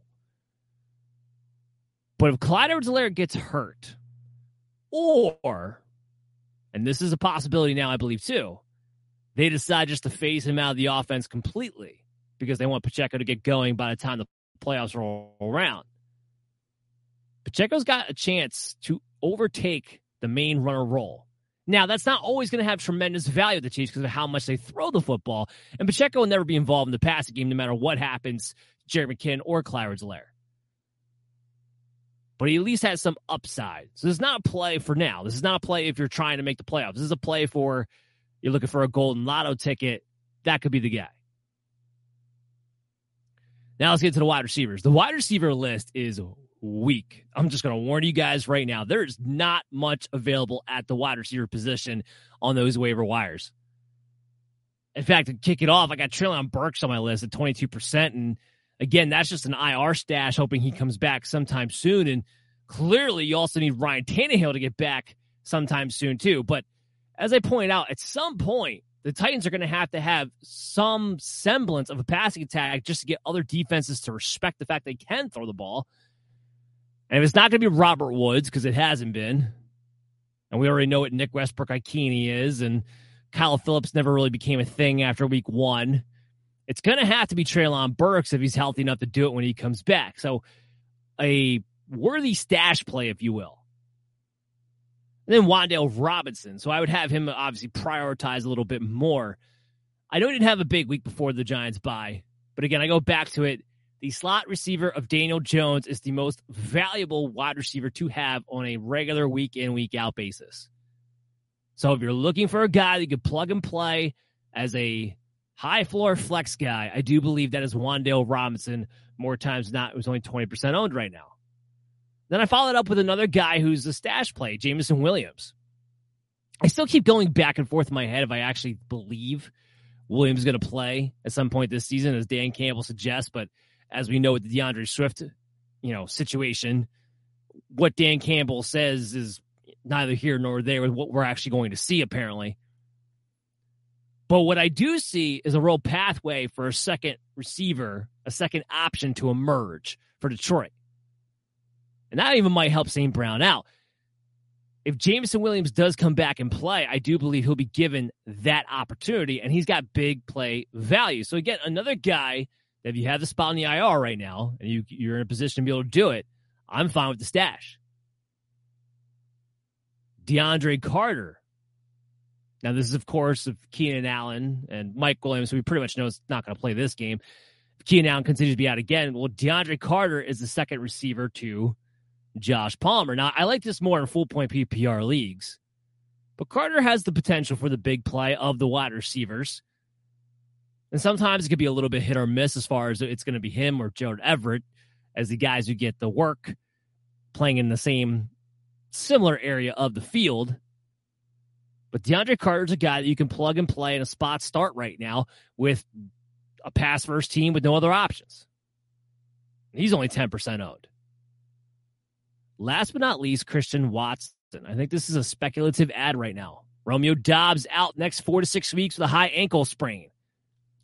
[2.17, 3.93] But if Clyde edwards gets hurt,
[4.89, 5.81] or,
[6.73, 8.61] and this is a possibility now, I believe too,
[9.35, 12.05] they decide just to phase him out of the offense completely
[12.39, 14.27] because they want Pacheco to get going by the time the
[14.61, 15.83] playoffs roll around.
[17.43, 21.24] Pacheco's got a chance to overtake the main runner role.
[21.67, 24.27] Now, that's not always going to have tremendous value at the Chiefs because of how
[24.27, 25.49] much they throw the football.
[25.79, 28.53] And Pacheco will never be involved in the passing game no matter what happens
[28.87, 30.31] Jerick McKinnon or Clyde Lair.
[32.37, 33.89] But he at least has some upside.
[33.95, 35.23] So this is not a play for now.
[35.23, 36.95] This is not a play if you're trying to make the playoffs.
[36.95, 37.87] This is a play for
[38.41, 40.03] you're looking for a golden lotto ticket.
[40.43, 41.07] That could be the guy.
[43.79, 44.83] Now let's get to the wide receivers.
[44.83, 46.19] The wide receiver list is
[46.65, 47.25] week.
[47.35, 48.85] I'm just going to warn you guys right now.
[48.85, 52.03] There's not much available at the wide receiver position
[52.41, 53.51] on those waiver wires.
[54.95, 58.13] In fact, to kick it off, I got Treylon Burks on my list at 22%.
[58.13, 58.37] And
[58.79, 62.07] again, that's just an IR stash, hoping he comes back sometime soon.
[62.07, 62.23] And
[62.67, 66.43] clearly, you also need Ryan Tannehill to get back sometime soon, too.
[66.43, 66.63] But
[67.17, 70.31] as I point out, at some point, the Titans are going to have to have
[70.41, 74.83] some semblance of a passing attack just to get other defenses to respect the fact
[74.83, 75.85] they can throw the ball.
[77.09, 79.49] And if it's not going to be Robert Woods, because it hasn't been,
[80.51, 82.83] and we already know what Nick Westbrook Ikhine is, and
[83.31, 86.03] Kyle Phillips never really became a thing after week one.
[86.67, 89.33] It's going to have to be Treylon Burks if he's healthy enough to do it
[89.33, 90.19] when he comes back.
[90.19, 90.41] So,
[91.19, 93.59] a worthy stash play, if you will.
[95.27, 96.57] And then Wan'Dale Robinson.
[96.57, 99.37] So, I would have him obviously prioritize a little bit more.
[100.09, 102.23] I know he didn't have a big week before the Giants bye,
[102.55, 103.64] but again, I go back to it.
[104.01, 108.65] The slot receiver of Daniel Jones is the most valuable wide receiver to have on
[108.65, 110.69] a regular week in, week out basis.
[111.75, 114.15] So if you're looking for a guy that you could plug and play
[114.53, 115.15] as a
[115.55, 118.87] high floor flex guy, I do believe that is Wan'Dale Robinson
[119.17, 119.91] more times not.
[119.91, 121.33] It was only 20% owned right now.
[122.29, 125.53] Then I followed up with another guy who's a stash play, Jameson Williams.
[126.61, 129.51] I still keep going back and forth in my head if I actually believe
[130.07, 133.29] Williams is going to play at some point this season, as Dan Campbell suggests.
[133.29, 133.49] But
[133.95, 135.23] as we know with the D'Andre Swift,
[135.81, 136.87] you know, situation,
[137.73, 139.39] what Dan Campbell says is
[139.83, 142.57] neither here nor there with what we're actually going to see, apparently.
[144.27, 148.65] But what I do see is a real pathway for a second receiver, a second
[148.71, 150.71] option to emerge for Detroit.
[152.11, 153.13] And that even might help St.
[153.13, 153.65] Brown out.
[154.83, 158.65] If Jameson Williams does come back and play, I do believe he'll be given that
[158.69, 161.23] opportunity, and he's got big play value.
[161.23, 162.47] So, again, another guy
[162.85, 165.25] if you have the spot on the IR right now and you, you're in a
[165.25, 166.25] position to be able to do it,
[166.69, 167.79] I'm fine with the stash.
[170.23, 171.39] DeAndre Carter.
[172.63, 176.05] Now, this is, of course, of Keenan Allen and Mike Williams, we pretty much know
[176.05, 177.19] it's not going to play this game.
[177.79, 181.29] If Keenan Allen continues to be out again, well, DeAndre Carter is the second receiver
[181.29, 181.75] to
[182.37, 183.15] Josh Palmer.
[183.15, 185.57] Now, I like this more in full point PPR leagues,
[186.37, 189.61] but Carter has the potential for the big play of the wide receivers.
[190.91, 193.23] And sometimes it could be a little bit hit or miss as far as it's
[193.23, 194.63] going to be him or Gerald Everett
[195.15, 196.53] as the guys who get the work
[197.33, 198.29] playing in the same
[198.91, 200.55] similar area of the field.
[201.91, 204.73] But DeAndre Carter's a guy that you can plug and play in a spot start
[204.75, 205.27] right now
[205.57, 205.83] with
[206.63, 208.47] a pass first team with no other options.
[209.71, 210.87] He's only 10% owned.
[212.57, 214.33] Last but not least, Christian Watson.
[214.65, 216.61] I think this is a speculative add right now.
[216.85, 220.09] Romeo Doubs out next four to six weeks with a high ankle sprain.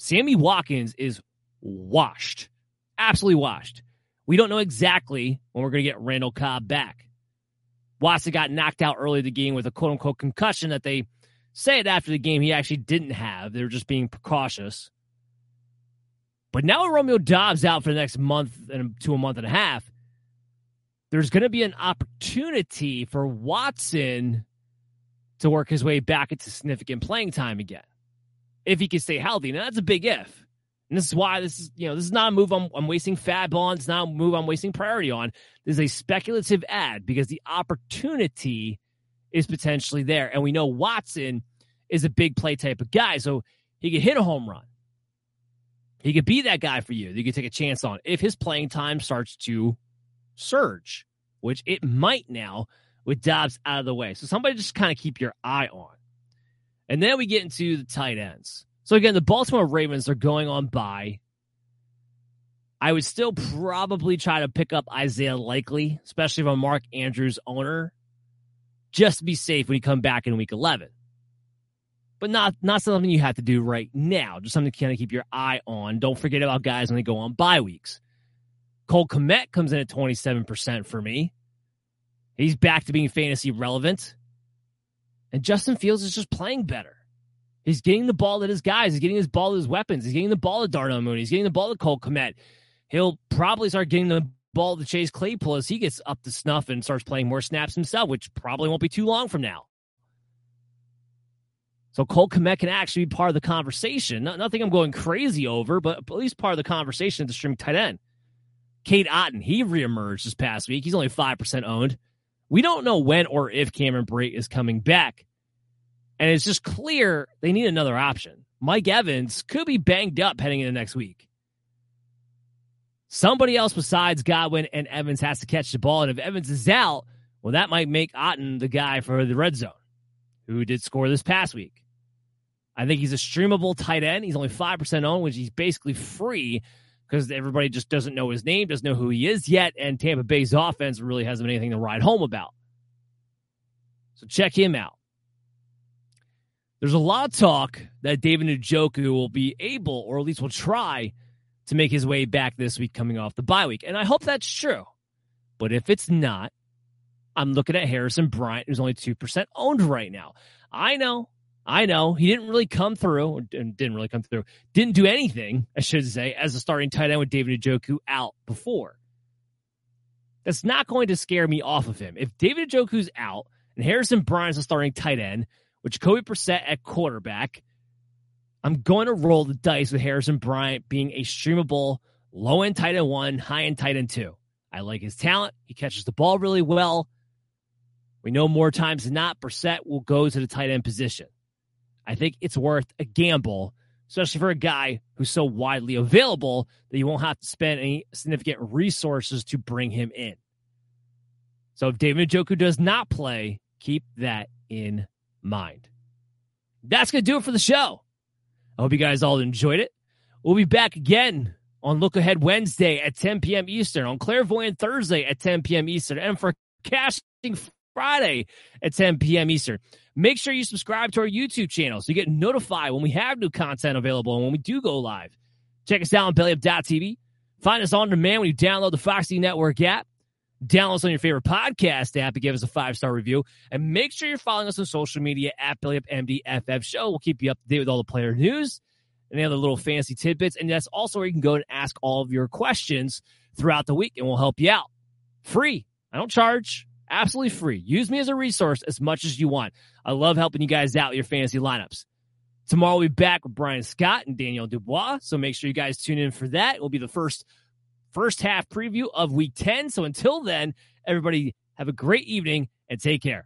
[0.03, 1.21] Sammy Watkins is
[1.61, 2.49] washed,
[2.97, 3.83] absolutely washed.
[4.25, 7.05] We don't know exactly when we're going to get Randall Cobb back.
[7.99, 11.03] Watson got knocked out early in the game with a quote unquote concussion that they
[11.53, 13.53] said after the game he actually didn't have.
[13.53, 14.89] They were just being precautious.
[16.51, 19.51] But now Romeo Doubs out for the next month and to a month and a
[19.51, 19.83] half,
[21.11, 24.47] there's going to be an opportunity for Watson
[25.41, 27.83] to work his way back into significant playing time again.
[28.65, 29.51] If he can stay healthy.
[29.51, 30.45] Now that's a big if.
[30.89, 32.87] And this is why this is, you know, this is not a move I'm, I'm
[32.87, 33.77] wasting FAAB on.
[33.77, 35.31] It's not a move I'm wasting priority on.
[35.65, 38.77] This is a speculative add because the opportunity
[39.31, 40.29] is potentially there.
[40.31, 41.43] And we know Watson
[41.89, 43.17] is a big play type of guy.
[43.19, 43.43] So
[43.79, 44.63] he could hit a home run.
[45.99, 47.11] He could be that guy for you.
[47.11, 49.77] You could take a chance on if his playing time starts to
[50.35, 51.05] surge,
[51.39, 52.65] which it might now
[53.05, 54.13] with Doubs out of the way.
[54.13, 55.95] So somebody just kind of keep your eye on.
[56.91, 58.65] And then we get into the tight ends.
[58.83, 61.21] So again, the Baltimore Ravens are going on bye.
[62.81, 67.39] I would still probably try to pick up Isaiah Likely, especially if I'm Mark Andrews
[67.47, 67.93] owner,
[68.91, 70.89] just to be safe when you come back in week 11.
[72.19, 74.41] But not not something you have to do right now.
[74.41, 75.99] Just something to kind of keep your eye on.
[75.99, 78.01] Don't forget about guys when they go on bye weeks.
[78.87, 81.31] Cole Kmet comes in at 27% for me.
[82.35, 84.13] He's back to being fantasy relevant.
[85.31, 86.95] And Justin Fields is just playing better.
[87.63, 88.93] He's getting the ball to his guys.
[88.93, 90.03] He's getting his ball to his weapons.
[90.03, 91.19] He's getting the ball to Darnell Mooney.
[91.19, 92.33] He's getting the ball to Cole Kmet.
[92.87, 96.69] He'll probably start getting the ball to Chase Claypool as he gets up to snuff
[96.69, 99.65] and starts playing more snaps himself, which probably won't be too long from now.
[101.93, 104.23] So Cole Kmet can actually be part of the conversation.
[104.23, 107.33] Not, nothing I'm going crazy over, but at least part of the conversation at the
[107.33, 107.99] stream tight end.
[108.83, 110.83] Cade Otton, he reemerged this past week.
[110.83, 111.97] He's only 5% owned.
[112.51, 115.25] We don't know when or if Cameron Brate is coming back.
[116.19, 118.45] And it's just clear they need another option.
[118.59, 121.29] Mike Evans could be banged up heading into next week.
[123.07, 126.01] Somebody else besides Godwin and Evans has to catch the ball.
[126.01, 127.05] And if Evans is out,
[127.41, 129.71] well, that might make Otton the guy for the red zone,
[130.45, 131.85] who did score this past week.
[132.75, 134.25] I think he's a streamable tight end.
[134.25, 136.63] He's only 5% owned, which he's basically free
[137.11, 140.23] because everybody just doesn't know his name, doesn't know who he is yet, and Tampa
[140.23, 142.53] Bay's offense really hasn't been anything to ride home about.
[144.13, 144.93] So check him out.
[146.79, 150.47] There's a lot of talk that David Njoku will be able, or at least will
[150.47, 151.11] try,
[151.67, 153.83] to make his way back this week coming off the bye week.
[153.85, 154.85] And I hope that's true.
[155.57, 156.53] But if it's not,
[157.35, 160.33] I'm looking at Harrison Bryant, who's only 2% owned right now.
[160.71, 161.27] I know,
[161.65, 165.67] I know, he didn't really come through, and didn't really come through, didn't do anything,
[165.77, 168.97] I should say, as a starting tight end with David Njoku out before.
[170.43, 172.15] That's not going to scare me off of him.
[172.17, 173.45] If David Njoku's out
[173.75, 175.45] and Harrison Bryant's a starting tight end,
[175.83, 177.61] with Jacoby Brissett at quarterback,
[178.63, 181.97] I'm going to roll the dice with Harrison Bryant being a streamable
[182.31, 184.35] low end tight end one, high end tight end two.
[184.71, 185.53] I like his talent.
[185.65, 187.07] He catches the ball really well.
[188.23, 191.27] We know more times than not, Brissett will go to the tight end position.
[192.05, 193.73] I think it's worth a gamble,
[194.09, 198.05] especially for a guy who's so widely available that you won't have to spend any
[198.13, 200.35] significant resources to bring him in.
[201.75, 205.07] So if David Njoku does not play, keep that in
[205.41, 205.87] mind.
[206.83, 208.01] That's going to do it for the show.
[208.77, 209.91] I hope you guys all enjoyed it.
[210.43, 213.65] We'll be back again on Look Ahead Wednesday at 10 p.m.
[213.67, 215.89] Eastern, on Clairvoyant Thursday at 10 p.m.
[215.89, 217.57] Eastern, and for Casting
[217.93, 218.47] Friday
[218.81, 219.49] at 10 p.m.
[219.49, 219.79] Eastern.
[220.15, 223.39] Make sure you subscribe to our YouTube channel so you get notified when we have
[223.39, 225.31] new content available and when we do go live.
[225.87, 227.17] Check us out on bellyup.tv.
[227.61, 230.07] Find us on demand when you download the Foxy Network app.
[230.65, 233.43] Download us on your favorite podcast app and give us a five star review.
[233.71, 237.09] And make sure you're following us on social media at BellyUpMDFF Show.
[237.09, 238.81] We'll keep you up to date with all the player news
[239.31, 240.55] and the other little fancy tidbits.
[240.55, 243.21] And that's also where you can go and ask all of your questions
[243.57, 244.85] throughout the week, and we'll help you out.
[245.43, 245.85] Free.
[246.13, 246.87] I don't charge.
[247.11, 247.77] Absolutely free.
[247.77, 249.73] Use me as a resource as much as you want.
[250.05, 252.05] I love helping you guys out with your fantasy lineups.
[252.69, 255.19] Tomorrow we'll be back with Brian Scott and Daniel Dubois.
[255.21, 256.75] So make sure you guys tune in for that.
[256.75, 257.45] It will be the first
[258.13, 259.89] first half preview of week 10.
[259.89, 260.73] So until then,
[261.05, 263.45] everybody have a great evening and take care.